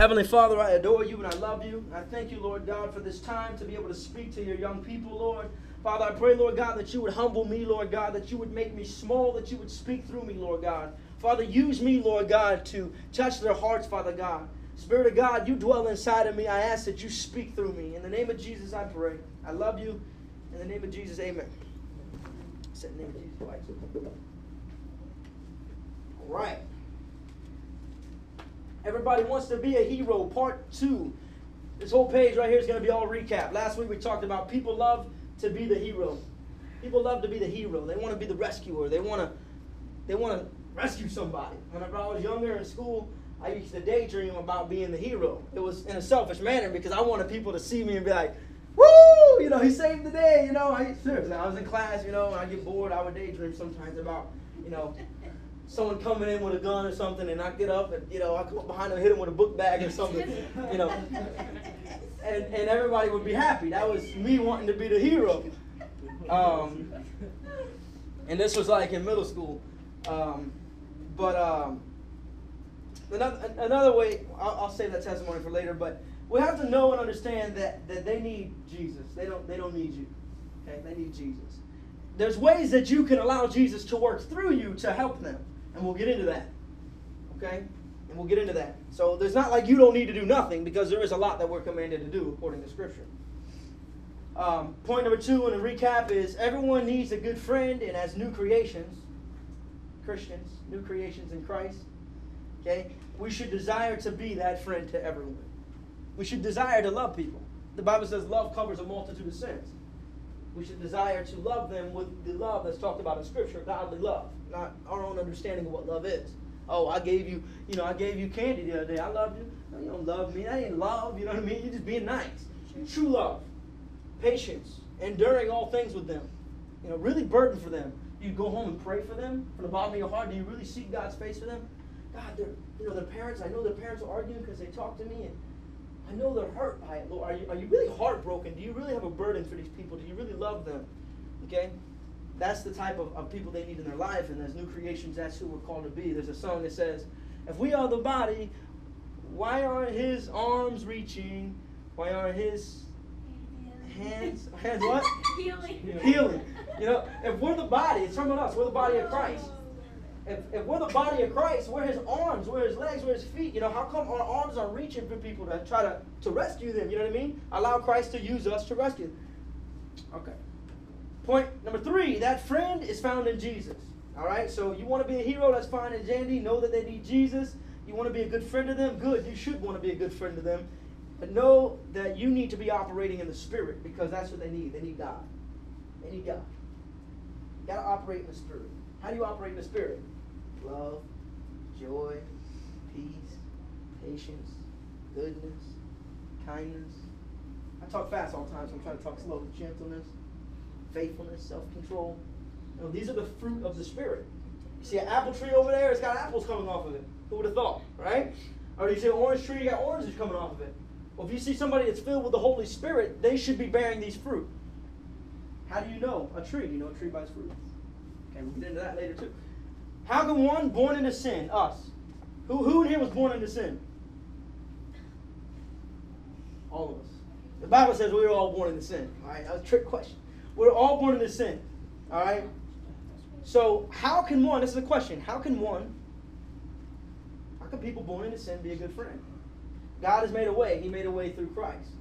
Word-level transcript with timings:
Heavenly 0.00 0.24
Father, 0.24 0.58
I 0.58 0.70
adore 0.70 1.04
you 1.04 1.18
and 1.18 1.26
I 1.26 1.36
love 1.40 1.62
you. 1.62 1.84
I 1.94 2.00
thank 2.00 2.32
you, 2.32 2.40
Lord 2.40 2.66
God, 2.66 2.94
for 2.94 3.00
this 3.00 3.20
time 3.20 3.58
to 3.58 3.66
be 3.66 3.74
able 3.74 3.88
to 3.88 3.94
speak 3.94 4.34
to 4.34 4.42
your 4.42 4.56
young 4.56 4.82
people, 4.82 5.18
Lord. 5.18 5.50
Father, 5.82 6.06
I 6.06 6.12
pray, 6.12 6.34
Lord 6.34 6.56
God, 6.56 6.78
that 6.78 6.94
you 6.94 7.02
would 7.02 7.12
humble 7.12 7.46
me, 7.46 7.66
Lord 7.66 7.90
God, 7.90 8.14
that 8.14 8.30
you 8.30 8.38
would 8.38 8.50
make 8.50 8.72
me 8.72 8.82
small, 8.82 9.34
that 9.34 9.52
you 9.52 9.58
would 9.58 9.70
speak 9.70 10.06
through 10.06 10.22
me, 10.22 10.32
Lord 10.32 10.62
God. 10.62 10.94
Father, 11.18 11.42
use 11.42 11.82
me, 11.82 12.00
Lord 12.00 12.30
God, 12.30 12.64
to 12.64 12.90
touch 13.12 13.42
their 13.42 13.52
hearts, 13.52 13.86
Father 13.86 14.12
God. 14.12 14.48
Spirit 14.76 15.06
of 15.06 15.16
God, 15.16 15.46
you 15.46 15.54
dwell 15.54 15.88
inside 15.88 16.26
of 16.26 16.34
me. 16.34 16.46
I 16.46 16.60
ask 16.60 16.86
that 16.86 17.02
you 17.02 17.10
speak 17.10 17.54
through 17.54 17.74
me. 17.74 17.94
In 17.94 18.00
the 18.00 18.08
name 18.08 18.30
of 18.30 18.40
Jesus, 18.40 18.72
I 18.72 18.84
pray. 18.84 19.16
I 19.46 19.50
love 19.50 19.78
you. 19.78 20.00
In 20.54 20.60
the 20.60 20.64
name 20.64 20.82
of 20.82 20.90
Jesus, 20.90 21.20
amen. 21.20 21.44
Set 22.72 22.96
the 22.96 23.02
name 23.02 23.14
of 23.14 23.20
Jesus. 23.20 24.08
All 26.22 26.26
right. 26.26 26.60
Everybody 28.84 29.24
wants 29.24 29.48
to 29.48 29.56
be 29.56 29.76
a 29.76 29.84
hero, 29.84 30.24
part 30.24 30.70
two. 30.72 31.12
This 31.78 31.90
whole 31.90 32.10
page 32.10 32.36
right 32.36 32.48
here 32.48 32.58
is 32.58 32.66
going 32.66 32.78
to 32.80 32.84
be 32.84 32.90
all 32.90 33.06
recap. 33.06 33.52
Last 33.52 33.78
week 33.78 33.88
we 33.88 33.96
talked 33.96 34.24
about 34.24 34.48
people 34.48 34.74
love 34.76 35.10
to 35.40 35.50
be 35.50 35.66
the 35.66 35.74
hero. 35.78 36.18
People 36.82 37.02
love 37.02 37.20
to 37.22 37.28
be 37.28 37.38
the 37.38 37.46
hero. 37.46 37.84
They 37.84 37.96
want 37.96 38.12
to 38.12 38.16
be 38.18 38.26
the 38.26 38.34
rescuer. 38.34 38.88
They 38.88 39.00
want 39.00 39.20
to 39.20 39.32
they 40.06 40.14
want 40.14 40.40
to 40.40 40.46
rescue 40.74 41.08
somebody. 41.08 41.56
Whenever 41.72 41.96
I 41.96 42.06
was 42.06 42.22
younger 42.22 42.56
in 42.56 42.64
school, 42.64 43.08
I 43.42 43.52
used 43.52 43.72
to 43.72 43.80
daydream 43.80 44.34
about 44.34 44.68
being 44.68 44.90
the 44.90 44.98
hero. 44.98 45.42
It 45.54 45.60
was 45.60 45.86
in 45.86 45.96
a 45.96 46.02
selfish 46.02 46.40
manner 46.40 46.70
because 46.70 46.92
I 46.92 47.00
wanted 47.00 47.28
people 47.28 47.52
to 47.52 47.60
see 47.60 47.84
me 47.84 47.96
and 47.96 48.04
be 48.04 48.10
like, 48.10 48.34
"Woo! 48.76 49.42
You 49.42 49.50
know, 49.50 49.58
he 49.58 49.70
saved 49.70 50.04
the 50.04 50.10
day." 50.10 50.44
You 50.46 50.52
know, 50.52 50.70
I 50.70 50.94
seriously, 51.02 51.34
I 51.34 51.46
was 51.46 51.56
in 51.56 51.64
class. 51.64 52.04
You 52.04 52.12
know, 52.12 52.32
I 52.34 52.46
get 52.46 52.64
bored, 52.64 52.92
I 52.92 53.02
would 53.02 53.14
daydream 53.14 53.54
sometimes 53.54 53.98
about, 53.98 54.30
you 54.64 54.70
know, 54.70 54.94
someone 55.70 56.00
coming 56.00 56.28
in 56.28 56.42
with 56.42 56.54
a 56.54 56.58
gun 56.58 56.84
or 56.84 56.92
something, 56.92 57.28
and 57.28 57.40
I 57.40 57.50
get 57.52 57.70
up 57.70 57.92
and 57.92 58.10
you 58.12 58.18
know 58.18 58.36
I 58.36 58.42
come 58.42 58.58
up 58.58 58.66
behind 58.66 58.92
them, 58.92 59.00
hit 59.00 59.10
them 59.10 59.18
with 59.18 59.28
a 59.28 59.32
book 59.32 59.56
bag 59.56 59.82
or 59.82 59.90
something, 59.90 60.28
you 60.72 60.78
know, 60.78 60.90
and 62.24 62.44
and 62.44 62.68
everybody 62.68 63.08
would 63.08 63.24
be 63.24 63.32
happy. 63.32 63.70
That 63.70 63.88
was 63.88 64.02
me 64.16 64.38
wanting 64.40 64.66
to 64.66 64.72
be 64.72 64.88
the 64.88 64.98
hero. 64.98 65.44
Um, 66.28 66.92
and 68.28 68.38
this 68.38 68.56
was 68.56 68.68
like 68.68 68.92
in 68.92 69.04
middle 69.04 69.24
school, 69.24 69.60
um, 70.08 70.52
but 71.16 71.36
um, 71.36 71.80
another 73.12 73.52
another 73.58 73.92
way 73.92 74.26
I'll, 74.38 74.62
I'll 74.62 74.70
save 74.70 74.90
that 74.92 75.04
testimony 75.04 75.40
for 75.40 75.50
later. 75.50 75.72
But 75.72 76.02
we 76.28 76.40
have 76.40 76.60
to 76.60 76.68
know 76.68 76.90
and 76.92 77.00
understand 77.00 77.54
that 77.56 77.86
that 77.86 78.04
they 78.04 78.20
need 78.20 78.52
Jesus. 78.68 79.06
They 79.14 79.26
don't 79.26 79.46
they 79.46 79.56
don't 79.56 79.74
need 79.74 79.94
you. 79.94 80.06
Okay, 80.66 80.80
they 80.82 80.94
need 80.94 81.14
Jesus. 81.14 81.58
There's 82.16 82.36
ways 82.36 82.72
that 82.72 82.90
you 82.90 83.04
can 83.04 83.18
allow 83.18 83.46
Jesus 83.46 83.84
to 83.86 83.96
work 83.96 84.28
through 84.28 84.54
you 84.54 84.74
to 84.74 84.92
help 84.92 85.20
them. 85.20 85.44
And 85.74 85.84
we'll 85.84 85.94
get 85.94 86.08
into 86.08 86.26
that. 86.26 86.48
Okay? 87.36 87.64
And 88.08 88.18
we'll 88.18 88.26
get 88.26 88.38
into 88.38 88.52
that. 88.54 88.76
So 88.90 89.16
there's 89.16 89.34
not 89.34 89.50
like 89.50 89.66
you 89.66 89.76
don't 89.76 89.94
need 89.94 90.06
to 90.06 90.12
do 90.12 90.26
nothing 90.26 90.64
because 90.64 90.90
there 90.90 91.02
is 91.02 91.12
a 91.12 91.16
lot 91.16 91.38
that 91.38 91.48
we're 91.48 91.60
commanded 91.60 92.00
to 92.00 92.06
do 92.06 92.34
according 92.36 92.62
to 92.62 92.68
Scripture. 92.68 93.06
Um, 94.36 94.74
point 94.84 95.04
number 95.04 95.20
two 95.20 95.46
in 95.48 95.60
the 95.60 95.68
recap 95.68 96.10
is 96.10 96.36
everyone 96.36 96.86
needs 96.86 97.12
a 97.12 97.16
good 97.16 97.36
friend, 97.36 97.82
and 97.82 97.96
as 97.96 98.16
new 98.16 98.30
creations, 98.30 98.98
Christians, 100.04 100.50
new 100.70 100.82
creations 100.82 101.32
in 101.32 101.44
Christ, 101.44 101.78
okay, 102.60 102.90
we 103.18 103.30
should 103.30 103.50
desire 103.50 103.96
to 103.98 104.10
be 104.10 104.34
that 104.34 104.64
friend 104.64 104.88
to 104.90 105.04
everyone. 105.04 105.44
We 106.16 106.24
should 106.24 106.42
desire 106.42 106.82
to 106.82 106.90
love 106.90 107.16
people. 107.16 107.40
The 107.76 107.82
Bible 107.82 108.06
says 108.06 108.24
love 108.26 108.54
covers 108.54 108.78
a 108.78 108.84
multitude 108.84 109.26
of 109.26 109.34
sins. 109.34 109.68
We 110.54 110.64
should 110.64 110.80
desire 110.80 111.24
to 111.24 111.36
love 111.36 111.70
them 111.70 111.92
with 111.92 112.24
the 112.24 112.32
love 112.32 112.64
that's 112.64 112.78
talked 112.78 113.00
about 113.00 113.18
in 113.18 113.24
Scripture, 113.24 113.60
godly 113.60 113.98
love, 113.98 114.30
not 114.50 114.72
our 114.88 115.04
own 115.04 115.18
understanding 115.18 115.66
of 115.66 115.72
what 115.72 115.86
love 115.86 116.06
is. 116.06 116.30
Oh, 116.68 116.88
I 116.88 117.00
gave 117.00 117.28
you, 117.28 117.42
you 117.68 117.76
know, 117.76 117.84
I 117.84 117.92
gave 117.92 118.18
you 118.18 118.28
candy 118.28 118.62
the 118.62 118.82
other 118.82 118.94
day. 118.94 118.98
I 118.98 119.08
love 119.08 119.36
you. 119.36 119.50
No, 119.72 119.78
you 119.80 119.86
don't 119.86 120.06
love 120.06 120.34
me. 120.34 120.44
That 120.44 120.62
ain't 120.62 120.78
love. 120.78 121.18
You 121.18 121.26
know 121.26 121.32
what 121.32 121.42
I 121.42 121.44
mean? 121.44 121.62
You're 121.62 121.72
just 121.72 121.86
being 121.86 122.04
nice. 122.04 122.26
True 122.92 123.08
love, 123.08 123.42
patience, 124.22 124.80
enduring 125.00 125.50
all 125.50 125.66
things 125.70 125.94
with 125.94 126.06
them. 126.06 126.22
You 126.84 126.90
know, 126.90 126.96
really 126.96 127.24
burden 127.24 127.60
for 127.60 127.70
them. 127.70 127.92
You 128.22 128.30
go 128.30 128.48
home 128.50 128.68
and 128.68 128.84
pray 128.84 129.02
for 129.02 129.14
them 129.14 129.46
from 129.56 129.64
the 129.64 129.70
bottom 129.70 129.92
of 129.94 129.98
your 129.98 130.08
heart. 130.08 130.30
Do 130.30 130.36
you 130.36 130.44
really 130.44 130.64
seek 130.64 130.92
God's 130.92 131.14
face 131.16 131.38
for 131.38 131.46
them? 131.46 131.68
God, 132.14 132.36
they're, 132.36 132.46
you 132.78 132.88
know, 132.88 132.94
their 132.94 133.04
parents. 133.04 133.40
I 133.42 133.48
know 133.48 133.62
their 133.62 133.72
parents 133.72 134.02
are 134.02 134.10
arguing 134.10 134.40
because 134.40 134.58
they 134.58 134.66
talk 134.66 134.98
to 134.98 135.04
me 135.04 135.26
and 135.26 135.36
I 136.10 136.14
know 136.14 136.34
they're 136.34 136.50
hurt 136.50 136.80
by 136.86 136.96
it, 136.96 137.10
Lord. 137.10 137.30
Are 137.30 137.36
you, 137.36 137.46
are 137.48 137.54
you 137.54 137.66
really 137.68 137.96
heartbroken? 137.96 138.54
Do 138.54 138.62
you 138.62 138.72
really 138.72 138.92
have 138.92 139.04
a 139.04 139.10
burden 139.10 139.44
for 139.44 139.54
these 139.54 139.68
people? 139.68 139.96
Do 139.96 140.06
you 140.06 140.14
really 140.14 140.32
love 140.32 140.64
them? 140.64 140.84
Okay? 141.46 141.70
That's 142.40 142.62
the 142.62 142.72
type 142.72 142.98
of, 142.98 143.14
of 143.14 143.30
people 143.30 143.52
they 143.52 143.66
need 143.66 143.78
in 143.78 143.84
their 143.84 143.96
life, 143.96 144.30
and 144.30 144.42
as 144.42 144.54
new 144.54 144.66
creations, 144.66 145.14
that's 145.14 145.36
who 145.38 145.46
we're 145.46 145.58
called 145.58 145.84
to 145.84 145.90
be. 145.90 146.14
There's 146.14 146.30
a 146.30 146.34
song 146.34 146.62
that 146.62 146.72
says, 146.72 147.04
If 147.46 147.58
we 147.58 147.74
are 147.74 147.86
the 147.86 147.98
body, 147.98 148.50
why 149.30 149.62
aren't 149.62 149.92
his 149.92 150.30
arms 150.30 150.86
reaching? 150.86 151.54
Why 151.96 152.12
aren't 152.12 152.36
his 152.36 152.84
hands 153.94 154.48
hands 154.62 154.82
what? 154.82 155.04
Healing. 155.38 156.00
Healing. 156.02 156.40
You 156.80 156.86
know, 156.86 157.04
if 157.22 157.38
we're 157.38 157.56
the 157.56 157.64
body, 157.64 158.04
it's 158.04 158.16
from 158.16 158.32
us, 158.32 158.56
we're 158.56 158.64
the 158.64 158.70
body 158.70 158.96
of 158.96 159.10
Christ 159.10 159.44
oh. 159.46 159.60
if, 160.30 160.38
if 160.52 160.64
we're 160.64 160.78
the 160.78 160.86
body 160.86 161.22
of 161.24 161.34
Christ, 161.34 161.68
we're 161.68 161.86
his 161.86 161.98
arms, 162.08 162.48
we're 162.48 162.66
his 162.66 162.78
legs, 162.78 163.02
we're 163.04 163.14
his 163.14 163.24
feet. 163.24 163.54
You 163.54 163.60
know, 163.60 163.70
how 163.70 163.84
come 163.84 164.08
our 164.08 164.22
arms 164.22 164.56
are 164.56 164.68
reaching 164.68 165.06
for 165.06 165.16
people 165.16 165.44
to 165.44 165.62
try 165.66 165.82
to, 165.82 166.00
to 166.22 166.30
rescue 166.30 166.72
them? 166.72 166.90
You 166.90 166.98
know 166.98 167.04
what 167.04 167.14
I 167.14 167.18
mean? 167.18 167.40
Allow 167.52 167.78
Christ 167.80 168.12
to 168.12 168.20
use 168.20 168.46
us 168.46 168.64
to 168.68 168.74
rescue 168.74 169.08
them. 169.08 169.16
Okay. 170.14 170.32
Point 171.24 171.48
number 171.64 171.80
three 171.80 172.18
that 172.18 172.46
friend 172.46 172.82
is 172.82 173.00
found 173.00 173.26
in 173.26 173.38
Jesus. 173.38 173.76
All 174.16 174.24
right, 174.24 174.50
so 174.50 174.72
you 174.72 174.84
want 174.84 175.06
to 175.06 175.12
be 175.12 175.20
a 175.20 175.22
hero, 175.22 175.52
that's 175.52 175.66
fine 175.66 175.92
and 175.92 176.06
dandy. 176.06 176.40
Know 176.40 176.60
that 176.60 176.72
they 176.72 176.84
need 176.84 177.04
Jesus. 177.04 177.54
You 177.86 177.94
want 177.94 178.08
to 178.08 178.12
be 178.12 178.22
a 178.22 178.28
good 178.28 178.44
friend 178.44 178.68
to 178.68 178.74
them? 178.74 178.98
Good. 178.98 179.26
You 179.26 179.34
should 179.34 179.60
want 179.62 179.80
to 179.80 179.80
be 179.80 179.92
a 179.92 179.96
good 179.96 180.12
friend 180.12 180.36
to 180.36 180.42
them. 180.42 180.68
But 181.18 181.32
know 181.32 181.78
that 181.92 182.16
you 182.18 182.30
need 182.30 182.50
to 182.50 182.56
be 182.56 182.70
operating 182.70 183.20
in 183.20 183.28
the 183.28 183.34
Spirit 183.34 183.82
because 183.82 184.10
that's 184.10 184.30
what 184.30 184.40
they 184.40 184.50
need. 184.50 184.72
They 184.72 184.80
need 184.80 184.98
God. 184.98 185.22
They 186.02 186.10
need 186.10 186.26
God. 186.26 186.42
You 187.60 187.66
got 187.66 187.76
to 187.76 187.86
operate 187.86 188.20
in 188.20 188.26
the 188.26 188.34
Spirit. 188.34 188.68
How 189.02 189.10
do 189.10 189.16
you 189.16 189.24
operate 189.24 189.52
in 189.52 189.56
the 189.56 189.64
Spirit? 189.64 190.00
Love, 190.62 191.02
joy, 191.78 192.16
peace, 192.94 193.36
patience, 194.04 194.50
goodness, 195.14 195.64
kindness. 196.46 196.92
I 197.82 197.90
talk 197.90 198.10
fast 198.10 198.34
all 198.34 198.44
the 198.44 198.50
time, 198.50 198.68
so 198.68 198.74
I'm 198.74 198.82
trying 198.82 198.98
to 198.98 199.04
talk 199.04 199.18
slow. 199.18 199.46
Gentleness, 199.58 200.06
faithfulness, 200.92 201.42
self-control. 201.42 202.16
You 202.76 202.84
know, 202.84 202.90
these 202.90 203.08
are 203.08 203.14
the 203.14 203.26
fruit 203.38 203.64
of 203.64 203.76
the 203.76 203.84
Spirit. 203.84 204.24
You 204.80 204.86
see 204.86 204.98
an 204.98 205.08
apple 205.08 205.34
tree 205.34 205.50
over 205.50 205.70
there, 205.70 205.90
it's 205.90 206.00
got 206.00 206.16
apples 206.16 206.46
coming 206.46 206.68
off 206.68 206.86
of 206.86 206.94
it. 206.94 207.04
Who 207.28 207.36
would 207.36 207.44
have 207.44 207.54
thought, 207.54 207.82
right? 207.96 208.34
Or 208.78 208.90
you 208.90 208.98
see 208.98 209.06
an 209.06 209.12
orange 209.12 209.44
tree, 209.44 209.58
you 209.58 209.70
got 209.70 209.82
oranges 209.82 210.14
coming 210.16 210.34
off 210.34 210.52
of 210.52 210.62
it. 210.62 210.74
Well, 211.16 211.26
if 211.26 211.32
you 211.32 211.38
see 211.38 211.54
somebody 211.54 211.84
that's 211.84 212.00
filled 212.00 212.22
with 212.22 212.32
the 212.32 212.38
Holy 212.38 212.64
Spirit, 212.64 213.20
they 213.20 213.36
should 213.36 213.58
be 213.58 213.66
bearing 213.66 214.00
these 214.00 214.16
fruit. 214.16 214.48
How 215.68 215.80
do 215.80 215.92
you 215.92 216.00
know 216.00 216.30
a 216.34 216.40
tree? 216.40 216.66
You 216.66 216.78
know 216.78 216.88
a 216.88 216.94
tree 216.94 217.08
by 217.08 217.22
its 217.22 217.30
fruit. 217.30 217.52
Okay, 218.30 218.42
we'll 218.42 218.52
get 218.52 218.70
into 218.70 218.80
that 218.80 218.96
later 218.96 219.14
too. 219.14 219.32
How 220.06 220.24
can 220.24 220.42
one 220.42 220.70
born 220.70 220.96
into 220.96 221.12
sin, 221.12 221.50
us? 221.50 221.90
Who, 222.48 222.64
who 222.64 222.82
in 222.82 222.88
here 222.88 222.98
was 222.98 223.10
born 223.10 223.32
into 223.32 223.46
sin? 223.46 223.78
All 226.70 226.88
of 226.88 227.06
us. 227.06 227.12
The 227.60 227.66
Bible 227.66 227.94
says 227.94 228.12
we 228.12 228.20
were 228.20 228.30
all 228.30 228.52
born 228.52 228.70
into 228.70 228.82
sin. 228.82 229.12
All 229.24 229.30
right, 229.30 229.46
that's 229.46 229.60
a 229.60 229.64
trick 229.64 229.84
question. 229.84 230.16
We're 230.60 230.74
all 230.74 231.00
born 231.00 231.14
into 231.14 231.28
sin. 231.30 231.58
All 232.12 232.22
right. 232.22 232.44
So 233.44 233.88
how 233.90 234.20
can 234.20 234.44
one? 234.44 234.60
This 234.60 234.72
is 234.72 234.76
a 234.76 234.82
question. 234.82 235.18
How 235.18 235.38
can 235.38 235.58
one? 235.58 235.94
How 237.58 237.66
can 237.68 237.78
people 237.78 238.02
born 238.02 238.26
into 238.26 238.36
sin 238.36 238.60
be 238.60 238.72
a 238.72 238.76
good 238.76 238.92
friend? 238.92 239.22
God 240.02 240.20
has 240.20 240.32
made 240.32 240.48
a 240.48 240.52
way. 240.52 240.78
He 240.82 240.90
made 240.90 241.06
a 241.06 241.10
way 241.10 241.32
through 241.32 241.46
Christ. 241.54 241.92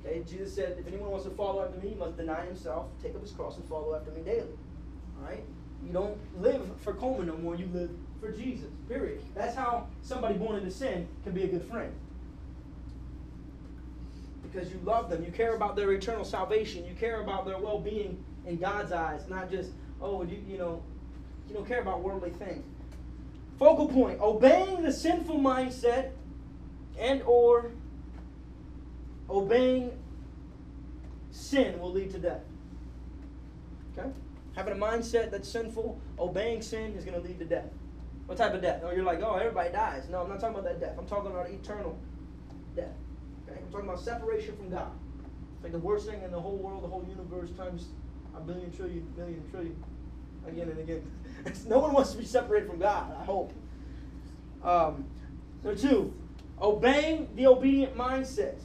Okay. 0.00 0.24
Jesus 0.26 0.54
said, 0.54 0.78
if 0.80 0.86
anyone 0.86 1.10
wants 1.10 1.26
to 1.26 1.30
follow 1.32 1.62
after 1.62 1.78
me, 1.78 1.90
he 1.90 1.94
must 1.94 2.16
deny 2.16 2.46
himself, 2.46 2.86
take 3.02 3.14
up 3.14 3.20
his 3.20 3.32
cross, 3.32 3.58
and 3.58 3.68
follow 3.68 3.94
after 3.94 4.10
me 4.12 4.22
daily. 4.22 4.48
All 5.18 5.28
right. 5.28 5.44
You 5.84 5.92
don't 5.92 6.16
live 6.40 6.62
for 6.80 6.94
Coleman 6.94 7.26
no 7.26 7.36
more. 7.36 7.54
You 7.54 7.68
live 7.74 7.90
for 8.18 8.32
Jesus. 8.32 8.70
Period. 8.88 9.22
That's 9.34 9.54
how 9.54 9.88
somebody 10.00 10.36
born 10.36 10.56
into 10.56 10.70
sin 10.70 11.06
can 11.22 11.34
be 11.34 11.42
a 11.42 11.48
good 11.48 11.68
friend. 11.68 11.92
Because 14.50 14.70
you 14.70 14.80
love 14.84 15.10
them. 15.10 15.24
You 15.24 15.32
care 15.32 15.56
about 15.56 15.74
their 15.74 15.92
eternal 15.92 16.24
salvation. 16.24 16.84
You 16.84 16.94
care 16.94 17.20
about 17.22 17.44
their 17.44 17.58
well-being 17.58 18.22
in 18.46 18.58
God's 18.58 18.92
eyes, 18.92 19.22
not 19.28 19.50
just 19.50 19.70
oh, 20.00 20.22
you, 20.22 20.38
you 20.46 20.58
know, 20.58 20.82
you 21.48 21.54
don't 21.54 21.66
care 21.66 21.80
about 21.80 22.02
worldly 22.02 22.30
things. 22.30 22.64
Focal 23.58 23.88
point: 23.88 24.20
obeying 24.20 24.82
the 24.82 24.92
sinful 24.92 25.38
mindset, 25.38 26.10
and 26.98 27.22
or 27.22 27.72
obeying 29.30 29.92
sin 31.30 31.78
will 31.80 31.92
lead 31.92 32.10
to 32.12 32.18
death. 32.18 32.42
Okay. 33.96 34.08
Having 34.54 34.74
a 34.74 34.76
mindset 34.76 35.30
that's 35.30 35.48
sinful, 35.48 36.00
obeying 36.18 36.62
sin 36.62 36.94
is 36.94 37.04
going 37.04 37.20
to 37.20 37.26
lead 37.26 37.38
to 37.38 37.44
death. 37.44 37.66
What 38.26 38.38
type 38.38 38.54
of 38.54 38.62
death? 38.62 38.82
Oh, 38.84 38.90
you're 38.90 39.04
like, 39.04 39.20
oh, 39.22 39.34
everybody 39.34 39.70
dies. 39.70 40.08
No, 40.08 40.22
I'm 40.22 40.28
not 40.28 40.40
talking 40.40 40.56
about 40.56 40.64
that 40.64 40.80
death. 40.80 40.96
I'm 40.98 41.06
talking 41.06 41.30
about 41.30 41.50
eternal 41.50 41.98
death. 42.74 42.94
I'm 43.64 43.72
talking 43.72 43.88
about 43.88 44.00
separation 44.00 44.56
from 44.56 44.70
God. 44.70 44.90
It's 45.54 45.62
like 45.62 45.72
the 45.72 45.78
worst 45.78 46.08
thing 46.08 46.22
in 46.22 46.30
the 46.30 46.40
whole 46.40 46.56
world, 46.56 46.82
the 46.82 46.88
whole 46.88 47.04
universe, 47.08 47.50
times 47.56 47.88
a 48.36 48.40
billion, 48.40 48.70
trillion, 48.72 49.06
million, 49.16 49.42
trillion, 49.50 49.82
again 50.46 50.68
and 50.68 50.78
again. 50.78 51.10
no 51.66 51.78
one 51.78 51.92
wants 51.92 52.12
to 52.12 52.18
be 52.18 52.24
separated 52.24 52.68
from 52.68 52.78
God, 52.78 53.14
I 53.18 53.24
hope. 53.24 53.52
Um, 54.62 55.04
number 55.62 55.78
two, 55.78 56.12
Obeying 56.60 57.28
the 57.34 57.46
obedient 57.46 57.96
mindset 57.96 58.60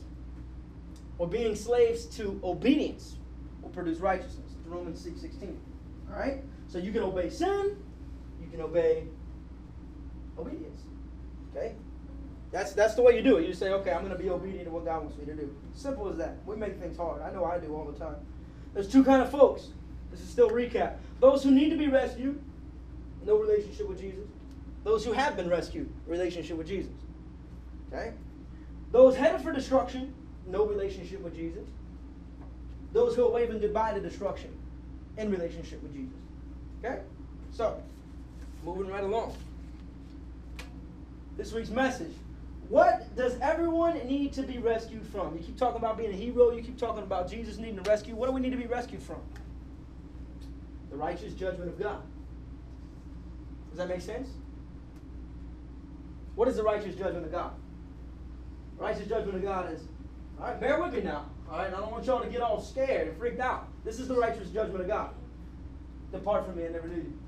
or 1.18 1.28
being 1.28 1.56
slaves 1.56 2.06
to 2.18 2.40
obedience 2.44 3.18
will 3.62 3.69
produce 3.69 4.00
righteousness. 4.00 4.54
Romans 4.66 5.01
6 5.01 5.19
16. 5.22 5.60
All 6.12 6.19
right? 6.19 6.44
So 6.68 6.78
you 6.78 6.92
can 6.92 7.01
obey 7.01 7.30
sin, 7.30 7.75
you 8.42 8.48
can 8.51 8.62
obey 8.62 9.06
obedience. 10.38 10.81
Okay? 11.51 11.74
That's 12.51 12.74
that's 12.74 12.96
the 12.96 13.01
way 13.01 13.16
you 13.16 13.22
do 13.22 13.38
it. 13.38 13.48
You 13.48 13.54
say, 13.54 13.72
okay, 13.74 13.92
I'm 13.92 14.04
going 14.04 14.16
to 14.16 14.22
be 14.22 14.30
obedient 14.30 14.66
to 14.66 14.72
what 14.72 14.86
God 14.86 15.04
wants 15.04 15.18
me 15.18 15.25
to 15.25 15.36
do. 15.36 15.56
Simple 15.74 16.10
as 16.10 16.18
that. 16.18 16.38
We 16.46 16.56
make 16.56 16.80
things 16.80 16.98
hard. 16.98 17.22
I 17.22 17.31
know 17.31 17.46
I 17.46 17.60
do 17.60 17.75
all 17.75 17.86
the 17.86 17.98
time. 17.98 18.16
There's 18.74 18.88
two 18.88 19.04
kind 19.04 19.22
of 19.22 19.30
folks. 19.30 19.68
This 20.12 20.22
is 20.22 20.30
still 20.30 20.50
recap. 20.50 20.96
Those 21.19 21.44
who 21.44 21.51
need 21.51 21.69
to 21.69 21.78
be 21.78 21.88
rescued, 21.88 22.42
no 23.25 23.38
relationship 23.38 23.88
with 23.88 24.00
Jesus. 24.00 24.25
Those 24.84 25.06
who 25.06 25.12
have 25.12 25.36
been 25.36 25.50
rescued, 25.50 25.90
relationship 26.07 26.57
with 26.57 26.68
Jesus. 26.68 26.94
Okay? 27.92 28.13
Those 28.92 29.16
headed 29.16 29.42
for 29.42 29.51
destruction, 29.51 30.13
no 30.48 30.66
relationship 30.66 31.22
with 31.22 31.36
Jesus. 31.36 31.63
Those 32.94 33.16
who 33.16 33.25
are 33.25 33.31
waving 33.31 33.60
goodbye 33.60 33.94
to 33.94 34.00
destruction, 34.00 34.51
in 35.18 35.30
relationship 35.30 35.84
with 35.84 35.94
Jesus. 35.94 36.16
Okay? 36.84 37.01
So, 37.51 37.81
moving 38.63 38.88
right 38.88 39.04
along. 39.04 39.36
This 41.38 41.51
week's 41.51 41.69
message. 41.69 42.13
What 42.69 43.16
does 43.16 43.36
everyone 43.42 43.95
need 44.07 44.31
to 44.33 44.44
be 44.44 44.60
rescued 44.60 45.06
from? 45.07 45.36
You 45.36 45.44
keep 45.44 45.57
talking 45.57 45.77
about 45.77 45.98
being 45.98 46.12
a 46.12 46.16
hero, 46.16 46.51
you 46.51 46.62
keep 46.62 46.77
talking 46.77 47.01
about 47.01 47.30
Jesus 47.30 47.57
needing 47.57 47.81
to 47.81 47.89
rescue. 47.89 48.16
What 48.16 48.27
do 48.27 48.31
we 48.31 48.42
need 48.42 48.51
to 48.51 48.57
be 48.57 48.68
rescued 48.68 49.01
from? 49.01 49.21
The 50.92 50.95
righteous 50.95 51.33
judgment 51.33 51.69
of 51.69 51.80
God. 51.80 52.04
Does 53.69 53.80
that 53.80 53.88
make 53.88 54.01
sense? 54.01 54.30
What 56.36 56.48
is 56.48 56.57
the 56.57 56.63
righteous 56.63 56.95
judgment 56.95 57.25
of 57.25 57.31
God? 57.31 57.54
Righteous 58.77 59.07
judgment 59.07 59.38
of 59.38 59.44
God 59.44 59.74
is, 59.74 59.81
all 60.39 60.45
right, 60.45 60.60
bear 60.60 60.81
with 60.81 60.94
me 60.94 61.01
now. 61.01 61.25
All 61.51 61.57
right, 61.57 61.68
I 61.68 61.72
don't 61.72 61.92
want 61.92 62.06
y'all 62.06 62.22
to 62.22 62.30
get 62.30 62.42
all 62.42 62.62
scared 62.62 63.07
and 63.07 63.18
freaked 63.18 63.39
out. 63.39 63.68
This 63.83 64.00
is 64.00 64.07
the 64.07 64.15
righteous 64.15 64.50
judgment 64.51 64.81
of 64.81 64.88
God. 64.88 65.10
Depart 66.12 66.45
from 66.45 66.56
me, 66.56 66.65
I 66.65 66.69
never 66.69 66.88
knew 66.88 66.98
you. 66.98 67.19